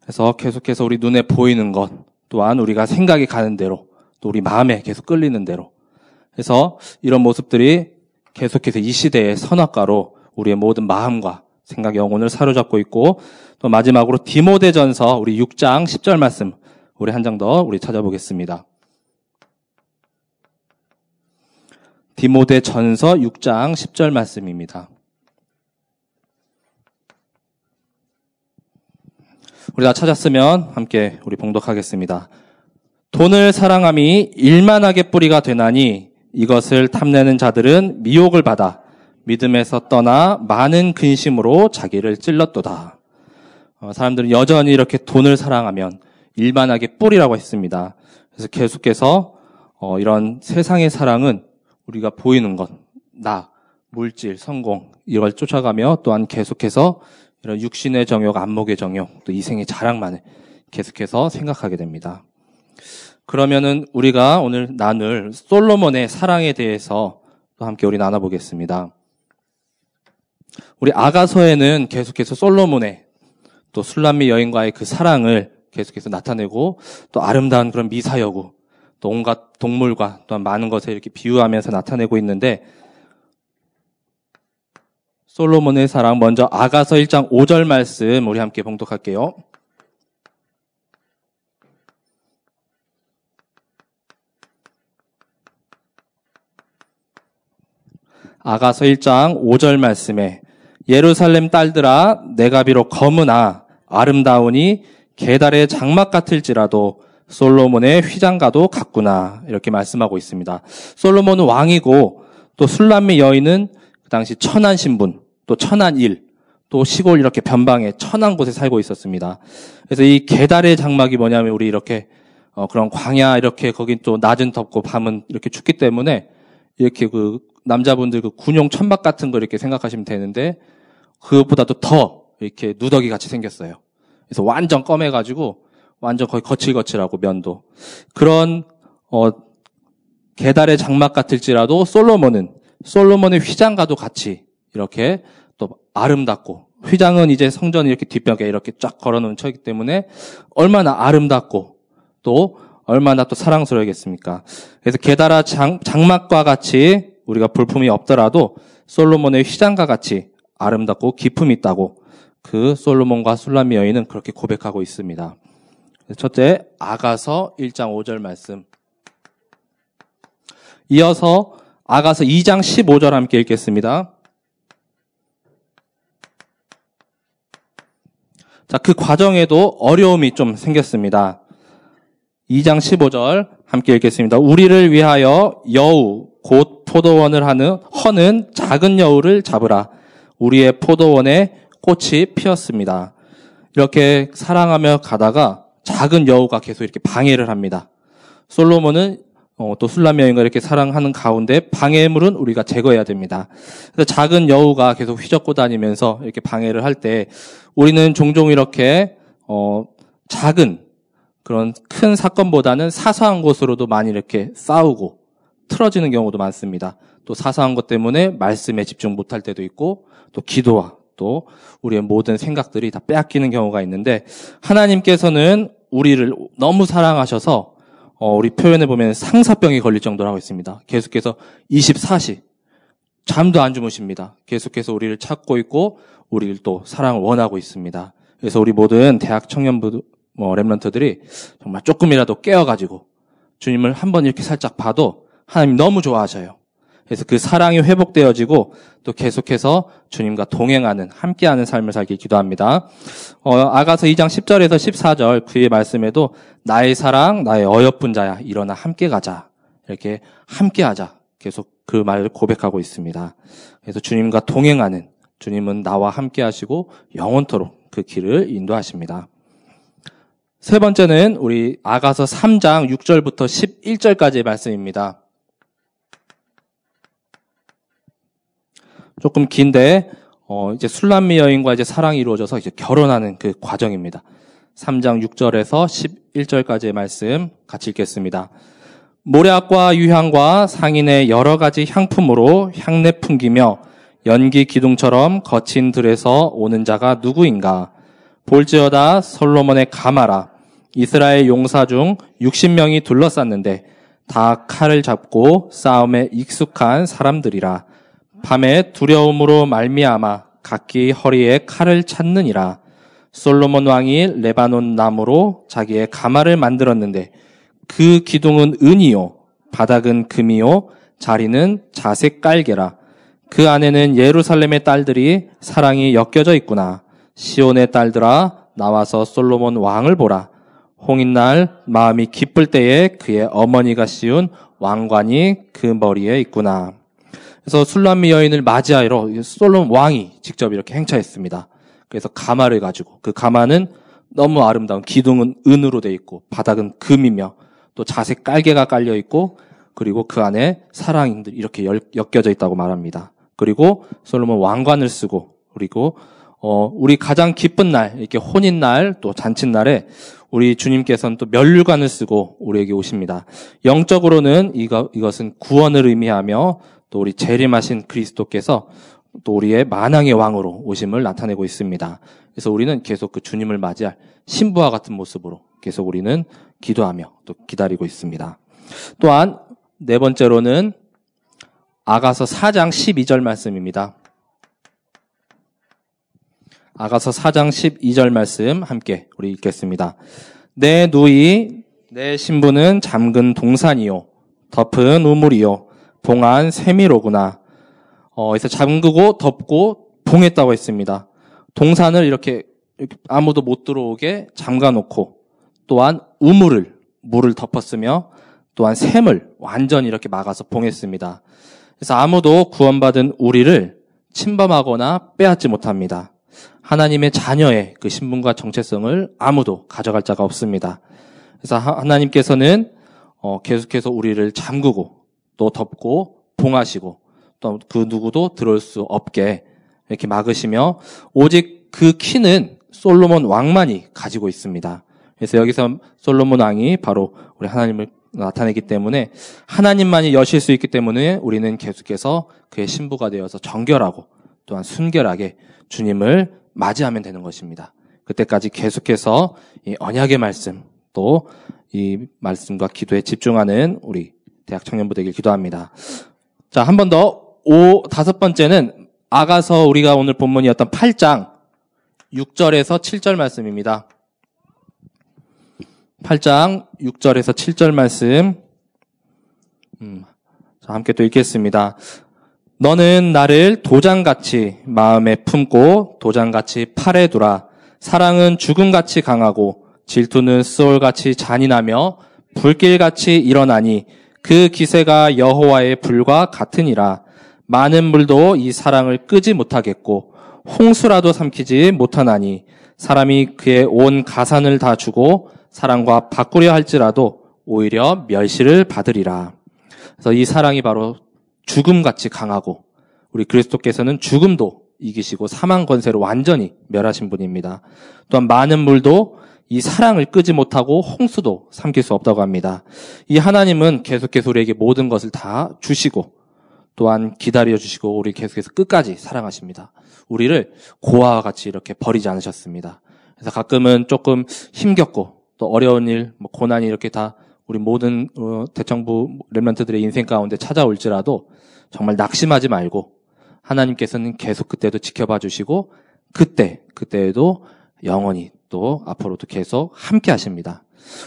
그래서 0.05 0.33
계속해서 0.33 0.85
우리 0.85 1.00
눈에 1.00 1.24
보이는 1.24 1.71
것 1.71 1.91
또한 2.29 2.59
우리가 2.59 2.85
생각이 2.85 3.25
가는 3.25 3.57
대로 3.57 3.88
또 4.21 4.29
우리 4.29 4.39
마음에 4.39 4.81
계속 4.81 5.05
끌리는 5.05 5.43
대로 5.45 5.71
그래서 6.31 6.77
이런 7.01 7.21
모습들이 7.21 7.91
계속해서 8.33 8.79
이 8.79 8.91
시대의 8.91 9.35
선악가로 9.35 10.15
우리의 10.35 10.55
모든 10.55 10.85
마음과 10.85 11.43
생각, 11.63 11.95
영혼을 11.95 12.29
사로잡고 12.29 12.77
있고 12.79 13.19
또 13.57 13.69
마지막으로 13.69 14.19
디모데전서 14.24 15.17
우리 15.17 15.39
6장 15.39 15.85
10절 15.85 16.17
말씀 16.17 16.53
우리 16.97 17.12
한 17.12 17.24
장 17.24 17.38
더 17.38 17.62
우리 17.63 17.79
찾아보겠습니다. 17.79 18.65
디모데전서 22.15 23.15
6장 23.15 23.74
10절 23.74 24.12
말씀입니다. 24.12 24.89
우리가 29.77 29.91
찾았으면 29.91 30.70
함께 30.74 31.20
우리 31.25 31.36
봉독하겠습니다. 31.36 32.29
돈을 33.12 33.51
사랑함이 33.51 34.32
일만하게 34.36 35.03
뿌리가 35.03 35.41
되나니 35.41 36.12
이것을 36.32 36.88
탐내는 36.88 37.38
자들은 37.38 38.03
미혹을 38.03 38.41
받아 38.41 38.82
믿음에서 39.25 39.89
떠나 39.89 40.39
많은 40.48 40.94
근심으로 40.94 41.70
자기를 41.70 42.17
찔렀도다. 42.17 43.00
어, 43.82 43.91
사람들은 43.91 44.32
여전히 44.32 44.72
이렇게 44.72 44.98
돈을 44.98 45.36
사랑하면 45.36 46.00
일만하게 46.38 46.96
뿌리라고 46.98 47.36
했습니다. 47.36 47.96
그래서 48.32 48.48
계속해서 48.48 49.36
어, 49.79 50.00
이런 50.00 50.39
세상의 50.41 50.89
사랑은 50.89 51.44
우리가 51.88 52.12
보이는 52.12 52.55
것, 52.55 52.70
나, 53.12 53.50
물질, 53.89 54.38
성공 54.38 54.91
이걸 55.05 55.34
쫓아가며 55.34 56.00
또한 56.03 56.27
계속해서 56.27 57.01
이런 57.46 57.62
육신의 57.62 58.08
정욕, 58.08 58.36
안목의 58.36 58.75
정욕, 58.75 59.24
또 59.24 59.32
이생의 59.32 59.68
자랑만을 59.68 60.24
계속해서 60.72 61.30
생각하게 61.30 61.75
됩니다. 61.78 62.24
그러면은 63.28 63.86
우리가 63.94 64.40
오늘 64.40 64.75
나눌 64.75 65.32
솔로몬의 65.32 66.10
사랑에 66.10 66.54
대해서 66.54 67.22
또 67.58 67.66
함께 67.66 67.86
우리 67.86 68.00
나눠보겠습니다. 68.00 68.90
우리 70.80 70.92
아가서에는 70.92 71.88
계속해서 71.88 72.34
솔로몬의 72.34 73.06
또 73.74 73.84
술람미 73.84 74.28
여인과의 74.28 74.72
그 74.72 74.84
사랑을 74.84 75.54
계속해서 75.70 76.10
나타내고 76.10 76.80
또 77.12 77.22
아름다운 77.22 77.70
그런 77.70 77.90
미사여구 77.90 78.54
또 79.00 79.10
온갖 79.10 79.60
동물과 79.60 80.22
또한 80.25 80.42
많은 80.42 80.70
것에 80.70 80.92
이렇게 80.92 81.12
비유하면서 81.12 81.70
나타내고 81.70 82.18
있는데 82.18 82.64
솔로몬의 85.36 85.89
사랑 85.89 86.18
먼저 86.18 86.48
아가서 86.50 86.96
1장 86.96 87.30
5절 87.30 87.65
말씀 87.65 88.25
우리 88.25 88.39
함께 88.39 88.63
봉독할게요. 88.63 89.34
아가서 98.39 98.86
1장 98.86 99.44
5절 99.44 99.75
말씀에 99.77 100.39
예루살렘 100.88 101.50
딸들아 101.50 102.22
내가 102.38 102.63
비록 102.63 102.88
검으나 102.88 103.65
아름다우니 103.88 104.84
계달의 105.18 105.68
장막 105.68 106.12
같을지라도 106.12 107.01
솔로몬의 107.27 108.04
휘장가도 108.04 108.70
같구나 108.70 109.44
이렇게 109.50 109.70
말씀하고 109.70 110.18
있습니다. 110.18 110.62
솔로몬은 110.96 111.44
왕이고 111.44 112.24
또 112.56 112.68
술람미 112.68 113.20
여인은 113.20 113.68
그 114.01 114.10
당시 114.10 114.38
천한 114.38 114.77
신분 114.77 115.25
또 115.46 115.56
천한 115.56 115.98
일, 115.98 116.25
또 116.70 116.84
시골 116.84 117.20
이렇게 117.20 117.42
변방에 117.42 117.94
천한 117.98 118.38
곳에 118.38 118.52
살고 118.52 118.80
있었습니다. 118.80 119.40
그래서 119.86 120.04
이 120.04 120.25
계달의 120.25 120.78
장막이 120.78 121.18
뭐냐면 121.18 121.54
우리 121.54 121.68
이렇게 121.68 122.08
어 122.54 122.68
그런 122.68 122.90
광야 122.90 123.38
이렇게 123.38 123.72
거긴 123.72 124.00
또 124.02 124.18
낮은 124.20 124.52
덥고 124.52 124.82
밤은 124.82 125.24
이렇게 125.28 125.50
춥기 125.50 125.74
때문에 125.74 126.30
이렇게 126.78 127.08
그 127.08 127.40
남자분들 127.66 128.22
그 128.22 128.30
군용 128.32 128.70
천막 128.70 129.03
같은 129.03 129.31
거 129.31 129.38
이렇게 129.38 129.58
생각하시면 129.58 130.05
되는데 130.05 130.60
그것보다도 131.20 131.75
더 131.75 132.24
이렇게 132.40 132.74
누더기 132.77 133.10
같이 133.10 133.29
생겼어요. 133.29 133.75
그래서 134.27 134.44
완전 134.44 134.84
검해가지고 134.84 135.64
완전 136.00 136.27
거의 136.27 136.42
거칠거칠하고 136.42 137.18
면도 137.18 137.64
그런 138.14 138.64
어 139.12 139.31
계달의 140.36 140.77
장막 140.77 141.14
같을지라도 141.14 141.86
솔로몬은 141.86 142.53
솔로몬의 142.84 143.40
휘장과도 143.40 143.96
같이 143.96 144.45
이렇게 144.75 145.24
또 145.57 145.77
아름답고 145.94 146.68
휘장은 146.85 147.29
이제 147.31 147.50
성전 147.50 147.88
이렇게 147.88 148.05
뒷벽에 148.05 148.48
이렇게 148.48 148.72
쫙 148.77 148.98
걸어놓은 148.98 149.38
처이기 149.38 149.59
때문에 149.59 150.07
얼마나 150.51 151.05
아름답고 151.05 151.77
또 152.22 152.59
얼마나 152.85 153.24
또 153.24 153.35
사랑스러우겠습니까? 153.35 154.44
그래서 154.81 154.98
게다라 155.00 155.42
장, 155.42 155.79
장막과 155.83 156.44
같이 156.44 157.14
우리가 157.25 157.48
볼품이 157.48 157.90
없더라도 157.90 158.55
솔로몬의 158.85 159.44
휘장과 159.44 159.88
같이 159.88 160.29
아름답고 160.59 161.16
기품이 161.16 161.55
있다고 161.55 161.98
그 162.44 162.75
솔로몬과 162.75 163.35
술라미 163.35 163.75
여인은 163.75 164.05
그렇게 164.05 164.31
고백하고 164.31 164.83
있습니다. 164.83 165.35
첫째, 166.18 166.68
아가서 166.77 167.55
1장 167.57 167.96
5절 167.96 168.20
말씀. 168.20 168.66
이어서 170.90 171.57
아가서 171.83 172.24
2장 172.24 172.59
15절 172.59 173.11
함께 173.11 173.40
읽겠습니다. 173.40 174.15
자, 178.68 178.80
그 178.80 178.94
과정에도 178.94 179.78
어려움이 179.80 180.32
좀 180.32 180.56
생겼습니다. 180.56 181.42
2장 182.50 182.78
15절 182.78 183.48
함께 183.66 183.94
읽겠습니다. 183.96 184.38
우리를 184.38 184.92
위하여 184.92 185.62
여우 185.74 186.30
곧 186.44 186.84
포도원을 186.86 187.46
하는 187.46 187.78
허는 188.04 188.51
작은 188.56 188.98
여우를 188.98 189.44
잡으라. 189.44 189.90
우리의 190.40 190.80
포도원에 190.80 191.68
꽃이 191.82 192.34
피었습니다. 192.36 193.14
이렇게 193.75 194.32
사랑하며 194.34 195.01
가다가 195.04 195.66
작은 195.84 196.28
여우가 196.28 196.60
계속 196.60 196.84
이렇게 196.84 197.00
방해를 197.00 197.50
합니다. 197.50 197.90
솔로몬은 198.48 199.20
어, 199.57 199.74
또 199.79 199.87
술람 199.87 200.20
여인과 200.20 200.41
이렇게 200.41 200.59
사랑하는 200.59 201.13
가운데 201.13 201.61
방해물은 201.70 202.35
우리가 202.35 202.63
제거해야 202.63 203.05
됩니다. 203.05 203.48
그래서 203.94 204.05
작은 204.05 204.50
여우가 204.50 204.96
계속 204.96 205.22
휘젓고 205.22 205.53
다니면서 205.53 206.20
이렇게 206.24 206.41
방해를 206.41 206.83
할 206.83 206.96
때 206.96 207.27
우리는 207.74 208.13
종종 208.13 208.51
이렇게 208.51 209.15
어, 209.48 209.85
작은 210.27 210.81
그런 211.44 211.74
큰 211.89 212.15
사건보다는 212.15 212.89
사소한 212.89 213.41
것으로도 213.41 213.87
많이 213.87 214.09
이렇게 214.09 214.51
싸우고 214.55 215.20
틀어지는 215.68 216.11
경우도 216.11 216.37
많습니다. 216.37 216.98
또 217.24 217.33
사소한 217.33 217.75
것 217.75 217.87
때문에 217.87 218.29
말씀에 218.29 218.83
집중 218.83 219.15
못할 219.15 219.41
때도 219.41 219.63
있고 219.63 220.07
또 220.31 220.41
기도와 220.41 220.96
또 221.15 221.48
우리의 221.81 222.01
모든 222.01 222.37
생각들이 222.37 222.91
다 222.91 223.00
빼앗기는 223.05 223.51
경우가 223.51 223.81
있는데 223.83 224.25
하나님께서는 224.61 225.70
우리를 225.91 226.33
너무 226.57 226.85
사랑하셔서 226.85 227.75
어, 228.25 228.35
우리 228.35 228.50
표현해 228.50 228.88
보면 228.88 229.14
상사병이 229.14 229.81
걸릴 229.81 230.00
정도로 230.00 230.27
하고 230.27 230.40
있습니다. 230.40 230.81
계속해서 230.88 231.35
24시 231.70 232.42
잠도 233.24 233.61
안 233.61 233.75
주무십니다. 233.75 234.35
계속해서 234.48 234.94
우리를 234.94 235.16
찾고 235.18 235.59
있고 235.59 236.00
우리를 236.31 236.57
또 236.64 236.81
사랑을 236.85 237.22
원하고 237.22 237.59
있습니다. 237.59 238.14
그래서 238.40 238.59
우리 238.59 238.72
모든 238.72 239.20
대학 239.20 239.48
청년부 239.48 240.01
뭐 240.33 240.55
랩런트들이 240.55 241.20
정말 241.61 241.83
조금이라도 241.83 242.42
깨어가지고 242.42 243.05
주님을 243.59 243.94
한번 243.94 244.25
이렇게 244.25 244.42
살짝 244.42 244.75
봐도 244.75 245.27
하나님 245.46 245.75
너무 245.75 246.01
좋아하셔요. 246.01 246.57
그래서 247.05 247.24
그 247.24 247.37
사랑이 247.37 247.79
회복되어지고 247.79 248.74
또 249.03 249.13
계속해서 249.13 249.89
주님과 250.09 250.46
동행하는 250.46 251.09
함께하는 251.11 251.65
삶을 251.65 251.94
살기 251.94 252.18
기도합니다. 252.18 252.87
어, 253.41 253.55
아가서 253.55 254.07
2장 254.07 254.25
10절에서 254.25 254.75
14절 254.75 255.46
그의 255.46 255.70
말씀에도 255.70 256.33
나의 256.63 256.96
사랑 256.96 257.44
나의 257.44 257.65
어여쁜 257.65 258.13
자야 258.13 258.39
일어나 258.41 258.74
함께 258.74 259.07
가자 259.07 259.50
이렇게 259.87 260.22
함께하자 260.48 261.13
계속 261.37 261.70
그 261.85 261.98
말을 261.98 262.29
고백하고 262.29 262.79
있습니다. 262.79 263.35
그래서 263.81 264.00
주님과 264.00 264.41
동행하는 264.41 265.09
주님은 265.37 265.83
나와 265.83 266.09
함께하시고 266.09 266.89
영원토록 267.13 267.91
그 267.91 268.01
길을 268.01 268.50
인도하십니다. 268.50 269.27
세 270.59 270.79
번째는 270.79 271.35
우리 271.35 271.77
아가서 271.83 272.24
3장 272.24 272.89
6절부터 272.89 273.46
11절까지의 273.46 274.44
말씀입니다. 274.44 275.22
조금 279.22 279.48
긴데 279.48 280.12
어 280.48 280.74
이제 280.74 280.90
술람미 280.90 281.38
여인과 281.38 281.74
이제 281.74 281.86
사랑이 281.86 282.20
이루어져서 282.20 282.58
이제 282.58 282.70
결혼하는 282.75 283.38
그 283.38 283.54
과정입니다. 283.62 284.24
3장 284.75 285.25
6절에서 285.25 285.86
11절까지의 286.34 286.92
말씀 286.92 287.50
같이 287.66 287.92
읽겠습니다. 287.92 288.50
모략과 289.24 289.96
유향과 289.96 290.68
상인의 290.68 291.30
여러 291.30 291.58
가지 291.58 291.88
향품으로 291.90 292.74
향내 292.78 293.14
풍기며 293.14 293.80
연기 294.25 294.66
기둥처럼 294.66 295.42
거친 295.42 295.92
들에서 295.94 296.48
오는 296.48 296.84
자가 296.84 297.22
누구인가? 297.24 297.92
볼지어다 298.46 299.22
솔로몬의 299.22 299.88
가마라 299.92 300.50
이스라엘 300.94 301.48
용사 301.48 301.86
중 301.86 302.18
60명이 302.42 303.04
둘러쌌는데 303.04 303.86
다 304.28 304.66
칼을 304.68 305.01
잡고 305.01 305.70
싸움에 305.72 306.30
익숙한 306.32 307.06
사람들이라 307.06 307.86
밤에 308.46 308.92
두려움으로 308.92 309.66
말미암아 309.66 310.44
각기 310.62 311.10
허리에 311.10 311.62
칼을 311.66 312.03
찾느니라. 312.03 312.77
솔로몬 313.31 313.88
왕이 313.88 314.40
레바논 314.40 314.96
나무로 314.96 315.64
자기의 315.68 316.10
가마를 316.12 316.55
만들었는데 316.55 317.31
그 317.88 318.20
기둥은 318.20 318.75
은이요 318.84 319.34
바닥은 319.72 320.27
금이요 320.27 320.90
자리는 321.18 321.81
자색 321.92 322.40
깔개라. 322.42 322.98
그 323.50 323.68
안에는 323.68 324.16
예루살렘의 324.16 324.84
딸들이 324.84 325.48
사랑이 325.60 326.14
엮여져 326.14 326.53
있구나. 326.53 327.01
시온의 327.34 327.90
딸들아 327.90 328.68
나와서 328.75 329.25
솔로몬 329.25 329.77
왕을 329.77 330.16
보라. 330.18 330.50
홍인 331.00 331.34
날 331.34 331.77
마음이 331.86 332.27
기쁠 332.27 332.68
때에 332.68 333.08
그의 333.08 333.50
어머니가 333.51 334.05
씌운 334.05 334.50
왕관이 334.77 335.72
그 335.74 335.88
머리에 335.88 336.40
있구나. 336.42 336.94
그래서 337.66 337.84
술람미 337.84 338.30
여인을 338.30 338.62
맞이하러 338.62 339.42
솔롬 339.42 339.92
왕이 339.92 340.34
직접 340.44 340.72
이렇게 340.72 340.94
행차했습니다. 340.94 341.68
그래서 342.08 342.30
가마를 342.30 342.80
가지고 342.80 343.18
그 343.24 343.34
가마는 343.34 343.88
너무 344.30 344.64
아름다운 344.64 345.01
기둥은 345.01 345.56
은으로 345.66 346.00
돼 346.00 346.14
있고 346.14 346.44
바닥은 346.51 346.94
금이며 347.00 347.56
또 347.96 348.04
자색 348.04 348.44
깔개가 348.44 348.86
깔려 348.86 349.16
있고 349.16 349.58
그리고 349.96 350.28
그 350.28 350.42
안에 350.42 350.84
사랑인들이 350.92 351.56
이렇게 351.56 351.86
엮여져 351.86 352.51
있다고 352.51 352.75
말합니다. 352.75 353.32
그리고 353.56 354.06
솔로몬 354.24 354.60
왕관을 354.60 355.10
쓰고 355.10 355.56
그리고 355.74 356.18
어 356.60 356.92
우리 356.94 357.16
가장 357.18 357.56
기쁜 357.56 357.92
날 357.92 358.16
이렇게 358.20 358.38
혼인 358.38 358.80
날 358.80 359.16
또 359.22 359.34
잔칫날에 359.34 360.06
우리 360.51 360.75
주님께서는 360.75 361.38
또 361.38 361.48
멸류관을 361.50 362.08
쓰고 362.08 362.58
우리에게 362.60 362.94
오십니다. 362.94 363.46
영적으로는 363.84 364.72
이거, 364.74 365.10
이것은 365.14 365.56
구원을 365.60 366.06
의미하며 366.06 366.80
또 367.09 367.20
우리 367.20 367.33
재림하신 367.33 368.07
그리스도께서 368.07 368.89
또 369.44 369.55
우리의 369.55 369.85
만왕의 369.85 370.33
왕으로 370.33 370.81
오심을 370.85 371.24
나타내고 371.24 371.65
있습니다. 371.65 372.20
그래서 372.53 372.72
우리는 372.72 373.03
계속 373.03 373.31
그 373.31 373.41
주님을 373.41 373.77
맞이할 373.77 374.18
신부와 374.46 374.89
같은 374.89 375.13
모습으로 375.13 375.61
계속 375.81 376.07
우리는 376.07 376.46
기도하며 376.81 377.33
또 377.46 377.53
기다리고 377.68 378.05
있습니다. 378.05 378.57
또한 379.20 379.59
네 379.98 380.20
번째로는 380.20 380.94
아가서 382.05 382.46
4장 382.46 382.89
12절 382.89 383.41
말씀입니다. 383.41 384.15
아가서 386.94 387.31
4장 387.31 387.70
12절 387.70 388.29
말씀 388.29 388.83
함께 388.83 389.27
우리 389.37 389.51
읽겠습니다. 389.51 390.15
내 390.74 391.07
누이, 391.07 391.83
내 392.11 392.37
신부는 392.37 393.01
잠근 393.01 393.53
동산이요. 393.53 394.27
덮은 394.72 395.25
우물이요. 395.25 395.84
봉한 396.25 396.72
세미로구나. 396.72 397.59
어, 398.31 398.50
그래서 398.50 398.68
잠그고 398.68 399.38
덮고 399.38 400.07
봉했다고 400.25 400.74
했습니다. 400.74 401.27
동산을 401.75 402.25
이렇게, 402.25 402.64
이렇게 402.98 403.16
아무도 403.29 403.61
못 403.61 403.83
들어오게 403.83 404.48
잠가 404.55 404.90
놓고 404.90 405.38
또한 405.85 406.20
우물을, 406.40 406.96
물을 407.22 407.53
덮었으며 407.53 408.31
또한 408.74 408.96
샘을 408.96 409.51
완전히 409.59 410.07
이렇게 410.07 410.27
막아서 410.27 410.64
봉했습니다. 410.64 411.44
그래서 411.98 412.16
아무도 412.16 412.72
구원받은 412.72 413.33
우리를 413.38 413.98
침범하거나 414.33 415.33
빼앗지 415.38 415.68
못합니다. 415.68 416.33
하나님의 416.81 417.31
자녀의 417.31 417.94
그 418.00 418.09
신분과 418.09 418.53
정체성을 418.53 419.29
아무도 419.38 419.85
가져갈 419.88 420.24
자가 420.24 420.44
없습니다. 420.44 421.00
그래서 421.59 421.77
하나님께서는 421.77 422.92
어, 423.42 423.61
계속해서 423.61 424.09
우리를 424.09 424.51
잠그고 424.53 425.25
또 425.57 425.70
덮고 425.70 426.37
봉하시고 426.57 427.20
또 427.59 427.79
그 427.89 428.05
누구도 428.07 428.55
들어올 428.55 428.79
수 428.79 429.01
없게 429.01 429.63
이렇게 430.09 430.27
막으시며 430.27 431.00
오직 431.33 431.89
그 431.91 432.13
키는 432.13 432.77
솔로몬 432.91 433.46
왕만이 433.46 434.13
가지고 434.13 434.50
있습니다. 434.50 435.03
그래서 435.35 435.57
여기서 435.57 436.00
솔로몬 436.18 436.61
왕이 436.61 436.98
바로 436.98 437.33
우리 437.57 437.68
하나님을 437.68 438.07
나타내기 438.31 438.81
때문에 438.81 439.31
하나님만이 439.65 440.33
여실 440.33 440.59
수 440.59 440.72
있기 440.74 440.87
때문에 440.87 441.35
우리는 441.41 441.77
계속해서 441.77 442.50
그의 442.70 442.87
신부가 442.87 443.29
되어서 443.29 443.57
정결하고 443.57 444.27
또한 444.65 444.83
순결하게 444.83 445.57
주님을 445.89 446.53
맞이하면 446.74 447.22
되는 447.22 447.41
것입니다. 447.41 447.94
그때까지 448.25 448.70
계속해서 448.70 449.55
이 449.85 449.96
언약의 450.00 450.37
말씀 450.37 450.83
또 451.13 451.48
이 451.96 452.27
말씀과 452.39 452.89
기도에 452.89 453.22
집중하는 453.22 454.00
우리 454.01 454.33
대학 454.66 454.84
청년부 454.86 455.14
되길 455.14 455.32
기도합니다. 455.32 455.92
자, 456.70 456.84
한 456.84 456.98
번 456.98 457.10
더. 457.10 457.44
오, 457.64 458.04
다섯 458.04 458.40
번째는 458.40 459.08
아가서 459.30 459.86
우리가 459.88 460.16
오늘 460.16 460.34
본문이었던 460.36 460.90
8장 460.92 461.50
6절에서 462.34 463.00
7절 463.01 463.36
말씀입니다. 463.36 464.08
8장 466.24 466.86
6절에서 467.01 467.54
7절 467.54 467.92
말씀. 467.92 468.56
음, 470.01 470.24
자, 470.86 470.94
함께 470.94 471.14
또 471.14 471.24
읽겠습니다. 471.24 471.98
너는 472.78 473.32
나를 473.32 473.82
도장같이 473.84 474.80
마음에 474.86 475.36
품고 475.36 476.18
도장같이 476.20 476.88
팔에 476.96 477.28
두라. 477.28 477.68
사랑은 478.00 478.58
죽음같이 478.58 479.22
강하고 479.22 479.86
질투는 480.06 480.62
수월같이 480.62 481.36
잔인하며 481.36 482.18
불길같이 482.56 483.38
일어나니 483.40 484.06
그 484.46 484.68
기세가 484.68 485.40
여호와의 485.40 485.96
불과 486.01 486.51
같으니라. 486.51 487.24
많은 487.66 488.03
물도 488.03 488.58
이 488.58 488.72
사랑을 488.72 489.25
끄지 489.25 489.53
못하겠고 489.55 490.36
홍수라도 490.77 491.34
삼키지 491.34 491.92
못하나니 491.94 492.66
사람이 492.96 493.55
그의 493.58 493.86
온 493.86 494.24
가산을 494.24 494.77
다 494.77 494.96
주고 494.96 495.50
사랑과 495.72 496.29
바꾸려 496.29 496.74
할지라도 496.74 497.40
오히려 497.66 498.25
멸시를 498.27 498.84
받으리라. 498.84 499.53
그래서 500.14 500.31
이 500.31 500.46
사랑이 500.46 500.84
바로 500.84 501.16
죽음같이 501.66 502.29
강하고 502.29 502.84
우리 503.31 503.46
그리스도께서는 503.46 504.20
죽음도 504.20 504.81
이기시고 505.00 505.48
사망 505.48 505.88
권세로 505.88 506.20
완전히 506.20 506.74
멸하신 506.90 507.31
분입니다. 507.31 507.81
또한 508.29 508.46
많은 508.46 508.77
물도 508.77 509.40
이 509.68 509.82
사랑을 509.82 510.25
끄지 510.25 510.54
못하고 510.54 511.01
홍수도 511.01 511.68
삼킬 511.72 512.04
수 512.04 512.14
없다고 512.14 512.42
합니다. 512.42 512.84
이 513.28 513.38
하나님은 513.38 514.04
계속해서 514.04 514.51
우리에게 514.51 514.74
모든 514.74 515.10
것을 515.10 515.32
다 515.32 515.78
주시고 515.82 516.34
또한 516.96 517.36
기다려 517.36 517.75
주시고 517.75 518.18
우리 518.18 518.32
계속해서 518.32 518.70
끝까지 518.74 519.16
사랑하십니다. 519.16 519.92
우리를 520.28 520.72
고아와 521.01 521.42
같이 521.42 521.68
이렇게 521.70 521.94
버리지 521.94 522.30
않으셨습니다. 522.30 523.01
그래서 523.36 523.51
가끔은 523.51 524.06
조금 524.08 524.46
힘겹고 524.74 525.42
또 525.58 525.68
어려운 525.68 526.08
일, 526.08 526.34
뭐 526.38 526.50
고난이 526.51 526.86
이렇게 526.86 527.10
다 527.10 527.36
우리 527.68 527.80
모든 527.80 528.30
어, 528.38 528.66
대청부 528.74 529.40
렘런트들의 529.50 530.01
인생 530.01 530.25
가운데 530.25 530.58
찾아올지라도 530.58 531.50
정말 531.90 532.16
낙심하지 532.16 532.68
말고 532.68 533.14
하나님께서는 533.62 534.38
계속 534.38 534.68
그때도 534.70 535.00
지켜봐 535.00 535.40
주시고 535.40 535.92
그때 536.34 536.82
그때에도 536.94 537.66
영원히 538.04 538.51
또 538.75 539.01
앞으로도 539.05 539.48
계속 539.48 539.94
함께 539.94 540.31
하십니다. 540.31 540.83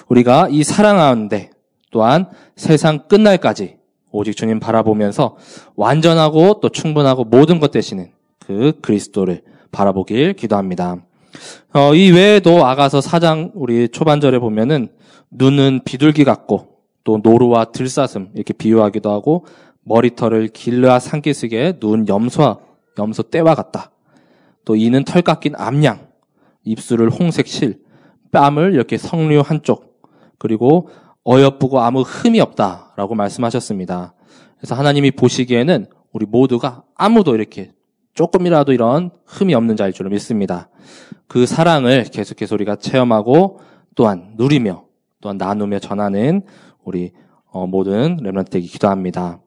우리가 0.08 0.48
이 0.50 0.62
사랑하는데 0.62 1.48
또한 1.90 2.26
세상 2.56 3.08
끝날까지 3.08 3.78
오직 4.10 4.36
주님 4.36 4.60
바라보면서 4.60 5.38
완전하고 5.74 6.60
또 6.60 6.68
충분하고 6.68 7.24
모든 7.24 7.58
것 7.58 7.70
되시는 7.70 8.10
그 8.38 8.74
그리스도를 8.82 9.40
바라보길 9.72 10.34
기도합니다. 10.34 10.98
어, 11.72 11.94
이 11.94 12.10
외에도 12.10 12.66
아가서 12.66 13.00
사장 13.00 13.50
우리 13.54 13.88
초반절에 13.88 14.38
보면은 14.40 14.88
눈은 15.30 15.80
비둘기 15.86 16.24
같고 16.24 16.80
또 17.02 17.20
노루와 17.22 17.72
들사슴 17.72 18.28
이렇게 18.34 18.52
비유하기도 18.52 19.10
하고 19.10 19.46
머리털을 19.84 20.48
길르아 20.48 20.98
산기슭에 20.98 21.78
누운 21.80 22.08
염소와 22.08 22.58
염소 22.98 23.22
떼와 23.22 23.54
같다. 23.54 23.90
또 24.66 24.76
이는 24.76 25.02
털 25.04 25.22
깎인 25.22 25.54
암양, 25.56 26.07
입술을 26.68 27.10
홍색 27.10 27.46
실, 27.46 27.80
뺨을 28.30 28.74
이렇게 28.74 28.98
성류 28.98 29.40
한쪽, 29.40 30.02
그리고 30.38 30.88
어여쁘고 31.24 31.80
아무 31.80 32.02
흠이 32.02 32.40
없다라고 32.40 33.14
말씀하셨습니다. 33.14 34.14
그래서 34.58 34.74
하나님이 34.74 35.12
보시기에는 35.12 35.86
우리 36.12 36.26
모두가 36.26 36.84
아무도 36.94 37.34
이렇게 37.34 37.72
조금이라도 38.14 38.72
이런 38.72 39.10
흠이 39.26 39.54
없는 39.54 39.76
자일 39.76 39.92
줄을 39.92 40.10
믿습니다. 40.10 40.68
그 41.26 41.46
사랑을 41.46 42.04
계속해서 42.04 42.54
우리가 42.54 42.76
체험하고 42.76 43.60
또한 43.94 44.32
누리며 44.36 44.84
또한 45.20 45.36
나누며 45.36 45.78
전하는 45.80 46.42
우리 46.82 47.12
어, 47.50 47.66
모든 47.66 48.16
렘런트에게 48.22 48.66
기도합니다. 48.66 49.40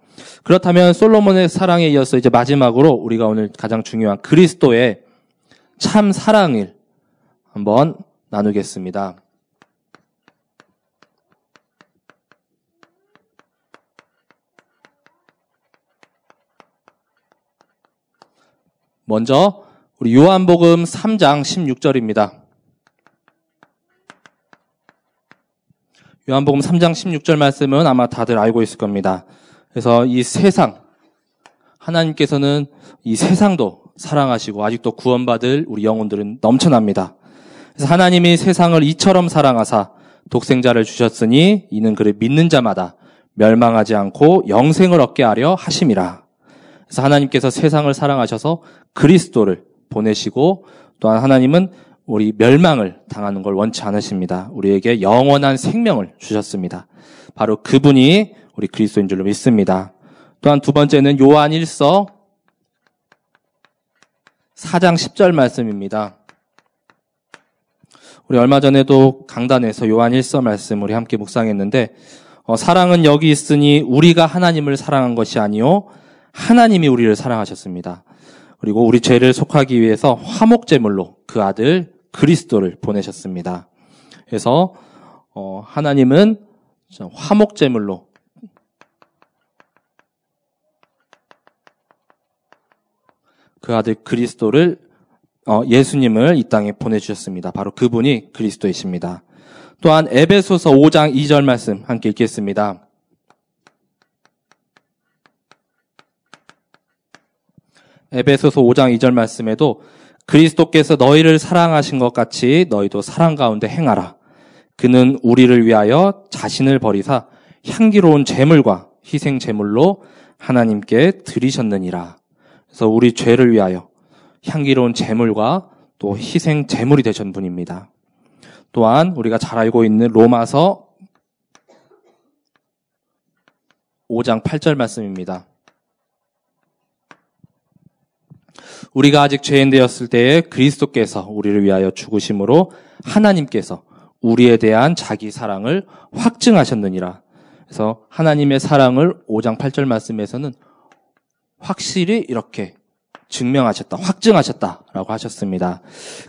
그렇다면 0.44 0.94
솔로몬의 0.94 1.50
사랑에 1.50 1.88
이어서 1.90 2.18
이제 2.18 2.30
마지막으로 2.30 2.90
우리가 2.92 3.28
오늘 3.28 3.50
가장 3.58 3.84
중요한 3.84 4.22
그리스도의 4.22 5.02
참 5.78 6.12
사랑을 6.12 6.76
한번 7.52 7.96
나누겠습니다. 8.30 9.18
먼저 19.04 19.66
우리 20.00 20.16
요한복음 20.16 20.86
3장 20.86 21.42
16절입니다. 21.42 22.40
요한복음 26.30 26.62
3장 26.62 26.94
16절 26.94 27.36
말씀은 27.36 27.86
아마 27.86 28.08
다들 28.08 28.38
알고 28.38 28.62
있을 28.62 28.78
겁니다. 28.78 29.26
그래서 29.72 30.06
이 30.06 30.24
세상 30.24 30.82
하나님께서는 31.80 32.68
이 33.04 33.18
세상도 33.18 33.84
사랑하시고 33.98 34.64
아직도 34.64 34.94
구원받을 34.94 35.66
우리 35.68 35.84
영혼들은 35.84 36.38
넘쳐납니다. 36.40 37.16
그래서 37.74 37.92
하나님이 37.92 38.38
세상을 38.38 38.82
이처럼 38.84 39.30
사랑하사 39.30 39.92
독생자를 40.30 40.84
주셨으니 40.84 41.68
이는 41.70 41.96
그를 41.96 42.14
믿는 42.18 42.50
자마다 42.50 42.96
멸망하지 43.34 43.96
않고 43.96 44.46
영생을 44.48 45.00
얻게 45.00 45.24
하려 45.24 45.56
하심이라. 45.56 46.24
그래서 46.86 47.02
하나님께서 47.04 47.50
세상을 47.50 47.94
사랑하셔서 47.94 48.62
그리스도를 48.94 49.64
보내시고 49.90 50.66
또한 51.00 51.22
하나님은 51.22 51.72
우리 52.06 52.34
멸망을 52.38 53.00
당하는 53.10 53.42
걸 53.42 53.54
원치 53.54 53.84
않으십니다. 53.84 54.50
우리에게 54.52 55.02
영원한 55.02 55.58
생명을 55.58 56.14
주셨습니다. 56.18 56.88
바로 57.36 57.62
그분이 57.62 58.34
우리 58.56 58.68
그리스도인 58.68 59.08
줄로 59.08 59.24
믿습니다. 59.24 59.94
또한 60.42 60.60
두 60.60 60.74
번째는 60.74 61.20
요한 61.20 61.52
1서 61.52 62.08
4장 64.56 64.96
10절 64.96 65.32
말씀입니다. 65.32 66.18
우리 68.32 68.38
얼마 68.38 68.62
전에도 68.62 69.26
강단에서 69.28 69.90
요한 69.90 70.14
1서 70.14 70.42
말씀 70.42 70.82
우리 70.84 70.94
함께 70.94 71.18
묵상했는데 71.18 71.94
어, 72.44 72.56
사랑은 72.56 73.04
여기 73.04 73.30
있으니 73.30 73.82
우리가 73.82 74.26
하나님을 74.26 74.78
사랑한 74.78 75.16
것이 75.16 75.38
아니요 75.38 75.88
하나님이 76.32 76.88
우리를 76.88 77.14
사랑하셨습니다. 77.14 78.06
그리고 78.58 78.86
우리 78.86 79.02
죄를 79.02 79.34
속하기 79.34 79.82
위해서 79.82 80.14
화목 80.14 80.66
제물로 80.66 81.18
그 81.28 81.44
아들 81.44 81.92
그리스도를 82.14 82.78
보내셨습니다. 82.82 83.68
그래서 84.28 84.76
어, 85.34 85.62
하나님은 85.66 86.40
화목 87.12 87.58
제물로 87.58 88.08
그 93.60 93.76
아들 93.76 93.96
그리스도를 93.96 94.78
어, 94.78 94.91
예수님을 95.68 96.38
이 96.38 96.44
땅에 96.44 96.72
보내주셨습니다. 96.72 97.52
바로 97.52 97.72
그분이 97.72 98.32
그리스도이십니다. 98.34 99.24
또한 99.82 100.08
에베소서 100.10 100.72
5장 100.72 101.16
2절 101.16 101.44
말씀 101.44 101.84
함께 101.88 102.10
읽겠습니다. 102.10 102.88
에베소서 108.12 108.62
5장 108.62 108.96
2절 108.98 109.12
말씀에도 109.14 109.82
그리스도께서 110.28 110.96
너희를 110.98 111.40
사랑하신 111.40 111.98
것 111.98 112.14
같이 112.14 112.66
너희도 112.70 113.02
사랑 113.02 113.36
가운데 113.36 113.68
행하라. 113.68 114.16
그는 114.76 115.18
우리를 115.24 115.66
위하여 115.66 116.24
자신을 116.30 116.80
버리사 116.80 117.28
향기로운 117.68 118.26
제물과 118.26 118.90
희생 119.06 119.40
제물로 119.40 120.04
하나님께 120.38 121.24
드리셨느니라. 121.24 122.18
그래서 122.68 122.88
우리 122.88 123.14
죄를 123.14 123.52
위하여 123.52 123.91
향기로운 124.48 124.94
제물과 124.94 125.70
또 126.00 126.18
희생 126.18 126.68
제물이 126.68 127.04
되신 127.04 127.32
분입니다. 127.32 127.92
또한 128.72 129.14
우리가 129.16 129.38
잘 129.38 129.60
알고 129.60 129.84
있는 129.86 130.08
로마서 130.08 130.88
5장 134.10 134.44
8절 134.44 134.76
말씀입니다. 134.76 135.46
우리가 138.94 139.22
아직 139.22 139.42
죄인 139.42 139.70
되었을 139.70 140.08
때에 140.08 140.42
그리스도께서 140.42 141.28
우리를 141.30 141.64
위하여 141.64 141.92
죽으심으로 141.92 142.72
하나님께서 143.06 143.84
우리에 144.22 144.58
대한 144.58 144.96
자기 144.96 145.32
사랑을 145.32 145.86
확증하셨느니라. 146.12 147.22
그래서 147.66 148.06
하나님의 148.10 148.60
사랑을 148.60 149.16
5장 149.30 149.58
8절 149.58 149.86
말씀에서는 149.86 150.54
확실히 151.58 152.26
이렇게 152.28 152.76
증명하셨다, 153.30 153.98
확증하셨다라고 153.98 155.14
하셨습니다. 155.14 155.82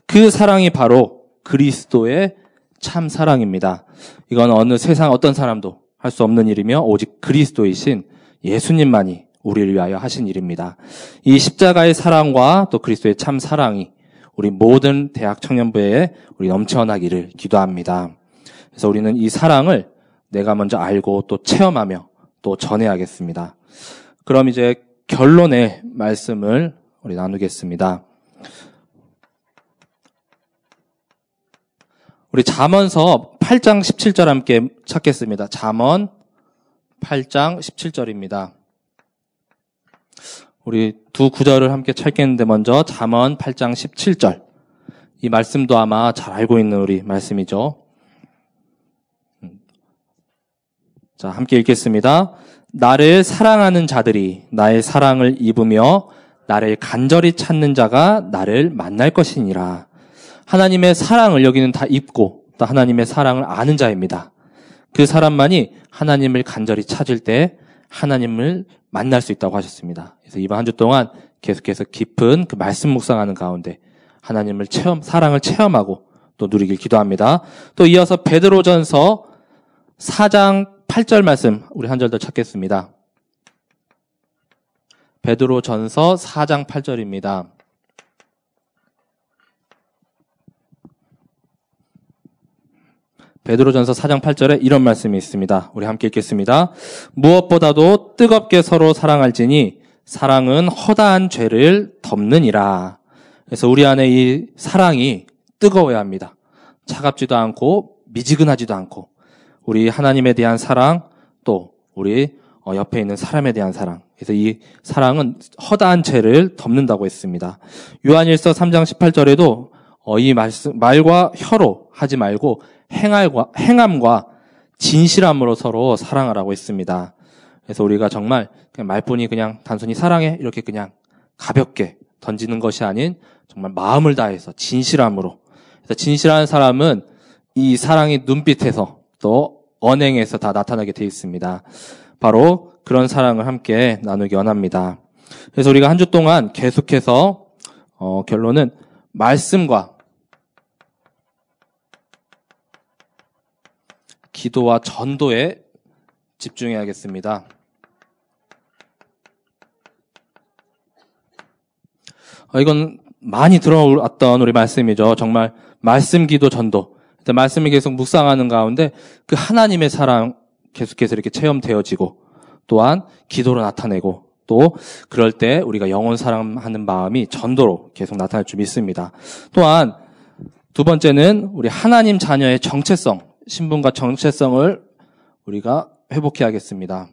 그 0.07 0.31
사랑이 0.31 0.71
바로 0.71 1.23
그리스도의 1.43 2.37
참 2.81 3.09
사랑입니다. 3.09 3.85
이건 4.31 4.51
어느 4.51 4.79
세상 4.79 5.11
어떤 5.11 5.35
사람도 5.35 5.83
할 6.03 6.11
수 6.11 6.25
없는 6.25 6.49
일이며 6.49 6.81
오직 6.81 7.21
그리스도이신 7.21 8.05
예수님만이 8.45 9.25
우리를 9.45 9.73
위하여 9.73 9.97
하신 9.97 10.27
일입니다. 10.27 10.77
이 11.25 11.39
십자가의 11.39 11.95
사랑과 11.95 12.67
또 12.71 12.81
그리스도의 12.81 13.15
참 13.17 13.39
사랑이 13.39 13.93
우리 14.35 14.51
모든 14.51 15.13
대학 15.13 15.41
청년부에 15.41 16.15
우리 16.39 16.49
넘쳐나기를 16.49 17.31
기도합니다. 17.37 18.11
그래서 18.71 18.89
우리는 18.89 19.17
이 19.17 19.29
사랑을 19.29 19.91
내가 20.29 20.55
먼저 20.57 20.79
알고 20.79 21.25
또 21.29 21.39
체험하며 21.43 22.09
또 22.41 22.57
전해야겠습니다. 22.57 23.55
그럼 24.25 24.49
이제 24.49 24.83
결론의 25.07 25.83
말씀을 25.85 26.75
우리 27.03 27.15
나누겠습니다. 27.15 28.05
우리 32.33 32.45
잠언서 32.45 33.33
8장 33.41 33.81
17절 33.81 34.25
함께 34.25 34.69
찾겠습니다. 34.87 35.49
잠언 35.49 36.09
8장 37.01 37.59
17절입니다. 37.59 38.53
우리 40.65 40.95
두 41.13 41.31
구절을 41.31 41.73
함께 41.73 41.93
찾겠는데 41.93 42.45
먼저 42.45 42.85
잠언 42.85 43.37
8장 43.37 43.73
17절. 43.73 44.43
이 45.21 45.29
말씀도 45.29 45.77
아마 45.77 46.13
잘 46.13 46.33
알고 46.33 46.59
있는 46.59 46.79
우리 46.79 47.03
말씀이죠. 47.03 47.82
자, 51.17 51.29
함께 51.29 51.59
읽겠습니다. 51.59 52.33
나를 52.73 53.23
사랑하는 53.23 53.87
자들이 53.87 54.45
나의 54.51 54.83
사랑을 54.83 55.37
입으며 55.39 56.09
나를 56.49 56.77
간절히 56.77 57.35
찾는 57.35 57.75
자가 57.75 58.29
나를 58.33 58.71
만날 58.71 59.11
것이니라. 59.11 59.87
하나님의 60.47 60.95
사랑을 60.95 61.45
여기는 61.45 61.71
다 61.73 61.87
입고 61.89 62.45
또 62.59 62.65
하나님의 62.65 63.07
사랑을 63.07 63.45
아는 63.45 63.77
자입니다. 63.77 64.33
그 64.93 65.07
사람만이 65.07 65.73
하나님을 65.91 66.43
간절히 66.43 66.85
찾을 66.85 67.19
때 67.21 67.57
하나님을 67.89 68.65
만날 68.91 69.21
수 69.23 69.33
있다고 69.33 69.57
하셨습니다. 69.57 70.17
그래서 70.23 70.39
이번 70.39 70.59
한 70.59 70.65
주 70.65 70.73
동안 70.73 71.09
계속해서 71.41 71.85
깊은 71.85 72.47
그 72.47 72.57
말씀 72.57 72.91
묵상하는 72.91 73.35
가운데 73.35 73.79
하나님을 74.23 74.67
체험, 74.67 75.03
사랑을 75.03 75.41
체험하고 75.41 76.07
또 76.37 76.49
누리길 76.51 76.77
기도합니다. 76.77 77.43
또 77.77 77.87
이어서 77.87 78.17
베드로전서 78.19 79.25
4장 79.99 80.72
8절 80.93 81.23
말씀 81.23 81.65
우리 81.71 81.89
한 81.89 81.99
절 81.99 82.11
더 82.11 82.19
찾겠습니다. 82.19 82.91
베드로 85.23 85.63
전서 85.63 86.17
4장 86.17 86.67
8절입니다. 86.67 87.49
베드로전서 93.45 93.95
4장 93.95 94.21
8절에 94.21 94.59
이런 94.61 94.83
말씀이 94.83 95.17
있습니다. 95.17 95.71
우리 95.73 95.87
함께 95.87 96.09
읽겠습니다. 96.09 96.73
무엇보다도 97.15 98.17
뜨겁게 98.19 98.61
서로 98.61 98.93
사랑할지니 98.93 99.81
사랑은 100.05 100.69
허다한 100.69 101.31
죄를 101.31 101.95
덮느니라. 102.03 102.99
그래서 103.47 103.67
우리 103.67 103.87
안에 103.87 104.11
이 104.11 104.47
사랑이 104.57 105.25
뜨거워야 105.59 105.99
합니다. 105.99 106.37
차갑지도 106.85 107.35
않고 107.35 107.97
미지근하지도 108.09 108.75
않고 108.75 109.12
우리 109.65 109.89
하나님에 109.89 110.33
대한 110.33 110.59
사랑 110.59 111.09
또 111.45 111.73
우리 111.95 112.37
어, 112.65 112.75
옆에 112.77 113.01
있는 113.01 113.17
사람에 113.17 113.53
대한 113.53 113.73
사랑. 113.73 114.03
그래서 114.17 114.33
이 114.33 114.61
사랑은 114.83 115.41
허다한 115.71 116.03
죄를 116.03 116.57
덮는다고 116.57 117.07
했습니다. 117.07 117.59
요한일서 118.07 118.53
3장 118.53 118.85
18절에도 118.85 119.71
어, 120.05 120.19
이 120.19 120.35
말씀, 120.35 120.79
말과 120.79 121.33
혀로 121.37 121.89
하지 121.91 122.17
말고 122.17 122.63
행할과, 122.93 123.49
행함과 123.57 124.27
진실함으로 124.79 125.55
서로 125.55 125.97
사랑하라고 125.97 126.53
했습니다. 126.53 127.15
그래서 127.65 127.85
우리가 127.85 128.09
정말 128.09 128.49
말뿐이 128.79 129.29
그냥 129.29 129.59
단순히 129.65 129.95
사랑해 129.95 130.37
이렇게 130.41 130.61
그냥 130.61 130.91
가볍게 131.37 131.97
던지는 132.21 132.59
것이 132.59 132.85
아닌 132.85 133.17
정말 133.49 133.73
마음을 133.73 134.15
다해서 134.15 134.53
진실함으로. 134.53 135.39
그래서 135.83 135.95
진실한 135.95 136.47
사람은 136.47 137.03
이 137.55 137.77
사랑이 137.77 138.23
눈빛에서 138.25 139.02
또 139.23 139.63
언행에서 139.81 140.37
다 140.37 140.53
나타나게 140.53 140.93
되어 140.93 141.07
있습니다. 141.07 141.63
바로 142.21 142.75
그런 142.85 143.09
사랑을 143.09 143.47
함께 143.47 143.99
나누기 144.03 144.35
원합니다. 144.35 144.99
그래서 145.53 145.71
우리가 145.71 145.89
한 145.89 145.97
주 145.97 146.07
동안 146.11 146.53
계속해서 146.53 147.47
어, 147.97 148.25
결론은 148.25 148.73
말씀과 149.13 149.97
기도와 154.33 154.81
전도에 154.81 155.63
집중해야겠습니다. 156.39 157.45
어, 162.53 162.61
이건 162.61 162.99
많이 163.21 163.61
들어왔던 163.61 164.43
우리 164.43 164.51
말씀이죠. 164.53 165.15
정말 165.15 165.55
말씀 165.79 166.27
기도 166.27 166.49
전도. 166.49 166.92
말씀이 167.31 167.71
계속 167.71 167.93
묵상하는 167.93 168.49
가운데 168.49 168.91
그 169.27 169.37
하나님의 169.39 169.91
사랑 169.91 170.35
계속해서 170.73 171.15
이렇게 171.15 171.31
체험되어지고 171.31 172.17
또한 172.67 173.03
기도로 173.29 173.61
나타내고 173.63 174.33
또 174.47 174.77
그럴 175.09 175.33
때 175.33 175.59
우리가 175.59 175.91
영혼 175.91 176.17
사랑하는 176.17 176.85
마음이 176.85 177.29
전도로 177.29 177.91
계속 177.95 178.17
나타날 178.17 178.45
줄 178.45 178.59
믿습니다. 178.59 179.13
또한 179.53 179.95
두 180.75 180.85
번째는 180.85 181.51
우리 181.53 181.69
하나님 181.69 182.19
자녀의 182.19 182.61
정체성, 182.61 183.21
신분과 183.47 183.91
정체성을 183.93 184.83
우리가 185.47 185.89
회복해야겠습니다. 186.13 187.09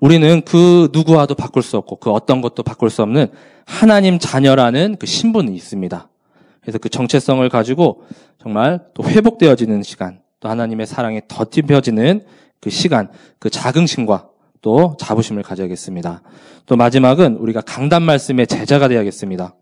우리는 0.00 0.42
그 0.46 0.88
누구와도 0.92 1.34
바꿀 1.34 1.62
수 1.62 1.76
없고 1.76 1.96
그 1.96 2.10
어떤 2.10 2.40
것도 2.40 2.62
바꿀 2.62 2.88
수 2.90 3.02
없는 3.02 3.30
하나님 3.70 4.18
자녀라는 4.18 4.96
그 4.98 5.06
신분이 5.06 5.54
있습니다. 5.54 6.08
그래서 6.60 6.78
그 6.78 6.88
정체성을 6.88 7.48
가지고 7.48 8.02
정말 8.42 8.80
또 8.94 9.04
회복되어지는 9.04 9.82
시간, 9.84 10.20
또 10.40 10.48
하나님의 10.48 10.86
사랑에 10.86 11.22
덧입혀지는 11.28 12.24
그 12.60 12.68
시간, 12.68 13.08
그 13.38 13.48
자긍심과 13.48 14.28
또 14.60 14.96
자부심을 14.98 15.42
가져야겠습니다. 15.42 16.22
또 16.66 16.76
마지막은 16.76 17.36
우리가 17.36 17.60
강단 17.62 18.02
말씀의 18.02 18.46
제자가 18.48 18.88
되어야겠습니다. 18.88 19.54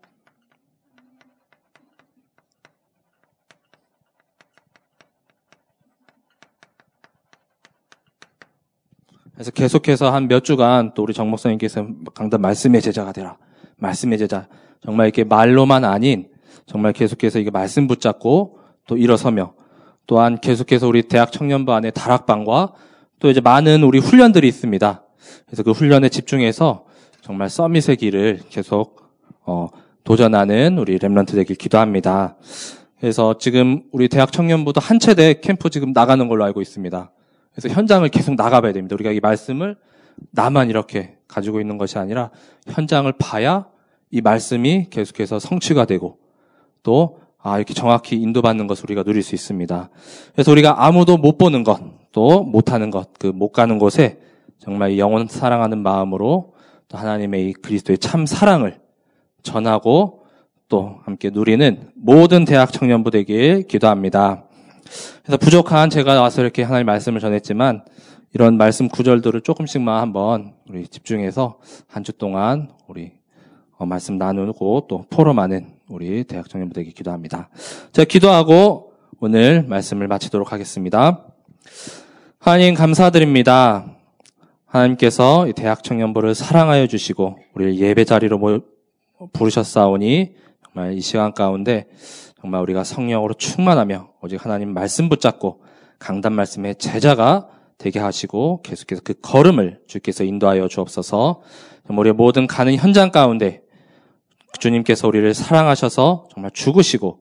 그래서 9.35 9.53
계속해서 9.53 10.13
한 10.13 10.27
몇 10.27 10.43
주간 10.43 10.95
또 10.95 11.05
우리 11.05 11.13
정 11.13 11.31
목사님께서 11.31 11.87
강단 12.15 12.41
말씀의 12.41 12.83
제자가 12.83 13.13
되라. 13.13 13.37
말씀의 13.79 14.19
제자. 14.19 14.47
정말 14.85 15.07
이렇게 15.07 15.25
말로만 15.25 15.85
아닌 15.85 16.29
정말 16.67 16.93
계속해서 16.93 17.39
이게 17.39 17.51
말씀 17.51 17.87
붙잡고 17.87 18.59
또 18.87 18.97
일어서며 18.97 19.55
또한 20.07 20.41
계속해서 20.41 20.89
우리 20.89 21.03
대학 21.03 21.33
청년부 21.33 21.73
안에 21.73 21.91
다락방과 21.91 22.73
또 23.19 23.31
이제 23.31 23.41
많은 23.41 23.83
우리 23.83 23.99
훈련들이 23.99 24.47
있습니다. 24.49 25.03
그래서 25.47 25.63
그 25.63 25.73
훈련에 25.73 26.09
집중해서 26.09 26.87
정말 27.21 27.51
서밋의 27.51 27.97
길을 27.97 28.41
계속 28.49 29.03
어, 29.45 29.69
도전하는 30.05 30.79
우리 30.79 30.99
랩런트 30.99 31.35
되길 31.35 31.57
기도합니다. 31.57 32.37
그래서 33.01 33.37
지금 33.39 33.83
우리 33.93 34.09
대학 34.09 34.33
청년부도 34.33 34.81
한 34.81 34.99
체대 34.99 35.41
캠프 35.41 35.69
지금 35.69 35.93
나가는 35.93 36.27
걸로 36.27 36.45
알고 36.45 36.63
있습니다. 36.63 37.11
그래서 37.53 37.69
현장을 37.75 38.09
계속 38.09 38.35
나가봐야 38.35 38.73
됩니다. 38.73 38.95
우리가 38.95 39.13
이 39.13 39.21
말씀을 39.21 39.77
나만 40.31 40.71
이렇게 40.71 41.18
가지고 41.29 41.61
있는 41.61 41.79
것이 41.79 41.99
아니라 41.99 42.31
현장을 42.67 43.13
봐야 43.19 43.67
이 44.11 44.21
말씀이 44.21 44.87
계속해서 44.91 45.39
성취가 45.39 45.85
되고 45.85 46.19
또 46.83 47.21
아, 47.41 47.57
이렇게 47.57 47.73
정확히 47.73 48.17
인도받는 48.17 48.67
것을 48.67 48.87
우리가 48.87 49.05
누릴 49.05 49.23
수 49.23 49.35
있습니다. 49.35 49.91
그래서 50.33 50.51
우리가 50.51 50.85
아무도 50.85 51.17
못 51.17 51.39
보는 51.39 51.63
것, 51.63 51.81
또 52.11 52.43
못하는 52.43 52.91
것, 52.91 53.13
그 53.19 53.29
못 53.29 53.51
가는 53.53 53.79
곳에 53.79 54.19
정말 54.59 54.99
영원 54.99 55.29
사랑하는 55.29 55.79
마음으로 55.79 56.55
또 56.89 56.99
하나님의 56.99 57.49
이 57.49 57.53
그리스도의 57.53 57.99
참 57.99 58.27
사랑을 58.27 58.81
전하고 59.43 60.25
또 60.69 60.97
함께 61.05 61.31
누리는 61.31 61.91
모든 61.95 62.45
대학 62.45 62.73
청년부 62.73 63.11
되길 63.11 63.69
기도합니다. 63.69 64.45
그래서 65.23 65.37
부족한 65.39 65.91
제가 65.91 66.21
와서 66.21 66.43
이렇게 66.43 66.63
하나님 66.63 66.87
말씀을 66.87 67.21
전했지만 67.21 67.85
이런 68.35 68.57
말씀 68.59 68.89
구절들을 68.89 69.41
조금씩만 69.41 70.01
한번 70.01 70.55
우리 70.69 70.87
집중해서 70.87 71.59
한 71.87 72.03
주 72.05 72.13
동안 72.13 72.71
우리 72.87 73.13
어, 73.77 73.87
말씀 73.87 74.19
나누고 74.19 74.87
또 74.89 75.05
포럼하는 75.11 75.75
우리 75.89 76.25
대학 76.25 76.49
청년부들에게 76.49 76.91
기도합니다. 76.93 77.49
제가 77.93 78.07
기도하고 78.07 78.93
오늘 79.21 79.63
말씀을 79.63 80.09
마치도록 80.09 80.53
하겠습니다. 80.53 81.25
하나님 82.39 82.75
감사드립니다. 82.75 83.87
하나님께서 84.67 85.47
대학 85.57 85.83
청년부를 85.83 86.35
사랑하여 86.35 86.87
주시고 86.87 87.39
우리를 87.55 87.79
예배 87.79 88.05
자리로 88.05 88.61
부르셨사오니 89.33 90.35
정말 90.65 90.93
이 90.93 91.01
시간 91.01 91.33
가운데 91.33 91.87
정말 92.41 92.61
우리가 92.63 92.85
성령으로 92.85 93.35
충만하며 93.35 94.11
오직 94.21 94.45
하나님 94.45 94.75
말씀 94.75 95.09
붙잡고 95.09 95.63
강단 95.99 96.33
말씀의 96.33 96.77
제자가 96.77 97.49
되게 97.79 98.01
하시고 98.01 98.63
계속해서 98.63 99.03
그 99.05 99.15
걸음을 99.21 99.81
주께서 99.87 100.25
인도하여 100.25 100.69
주옵소서. 100.69 101.43
우리의 101.89 102.13
모든 102.13 102.47
가는 102.47 102.75
현장 102.75 103.11
가운데 103.11 103.63
주님께서 104.59 105.09
우리를 105.09 105.33
사랑하셔서 105.33 106.29
정말 106.35 106.51
죽으시고 106.53 107.21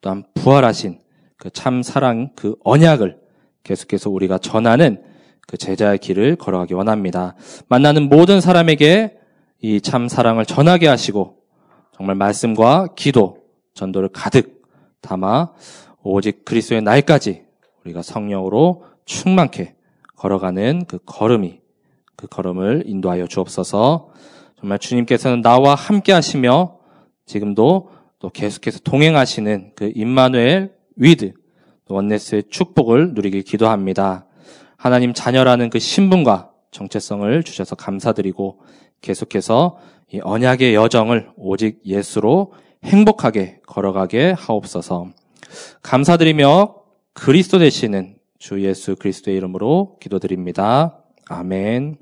또한 0.00 0.24
부활하신 0.34 0.98
그 1.38 1.50
참 1.50 1.82
사랑 1.82 2.30
그 2.36 2.56
언약을 2.62 3.18
계속해서 3.64 4.10
우리가 4.10 4.38
전하는 4.38 5.02
그 5.48 5.56
제자의 5.56 5.98
길을 5.98 6.36
걸어가기 6.36 6.74
원합니다. 6.74 7.34
만나는 7.68 8.08
모든 8.08 8.40
사람에게 8.40 9.18
이 9.60 9.80
참 9.80 10.08
사랑을 10.08 10.44
전하게 10.44 10.88
하시고 10.88 11.38
정말 11.96 12.16
말씀과 12.16 12.88
기도 12.96 13.38
전도를 13.74 14.08
가득 14.12 14.62
담아 15.00 15.52
오직 16.02 16.44
그리스도의 16.44 16.82
날까지 16.82 17.44
우리가 17.84 18.02
성령으로 18.02 18.84
충만케 19.04 19.74
걸어가는 20.22 20.84
그 20.86 20.98
걸음이 21.04 21.58
그 22.14 22.28
걸음을 22.28 22.84
인도하여 22.86 23.26
주옵소서. 23.26 24.10
정말 24.60 24.78
주님께서는 24.78 25.42
나와 25.42 25.74
함께 25.74 26.12
하시며 26.12 26.78
지금도 27.26 27.90
또 28.20 28.28
계속해서 28.30 28.78
동행하시는 28.80 29.72
그 29.74 29.90
임마누엘 29.96 30.72
with 30.94 31.32
Oneness의 31.88 32.44
축복을 32.50 33.14
누리길 33.14 33.42
기도합니다. 33.42 34.26
하나님 34.76 35.12
자녀라는 35.12 35.70
그 35.70 35.80
신분과 35.80 36.52
정체성을 36.70 37.42
주셔서 37.42 37.74
감사드리고 37.74 38.60
계속해서 39.00 39.78
이 40.12 40.20
언약의 40.22 40.76
여정을 40.76 41.30
오직 41.36 41.80
예수로 41.84 42.52
행복하게 42.84 43.60
걸어가게 43.66 44.34
하옵소서. 44.38 45.08
감사드리며 45.82 46.76
그리스도 47.12 47.58
되시는 47.58 48.21
주 48.42 48.60
예수 48.60 48.96
그리스도의 48.96 49.36
이름으로 49.36 49.98
기도드립니다. 50.00 50.98
아멘. 51.28 52.01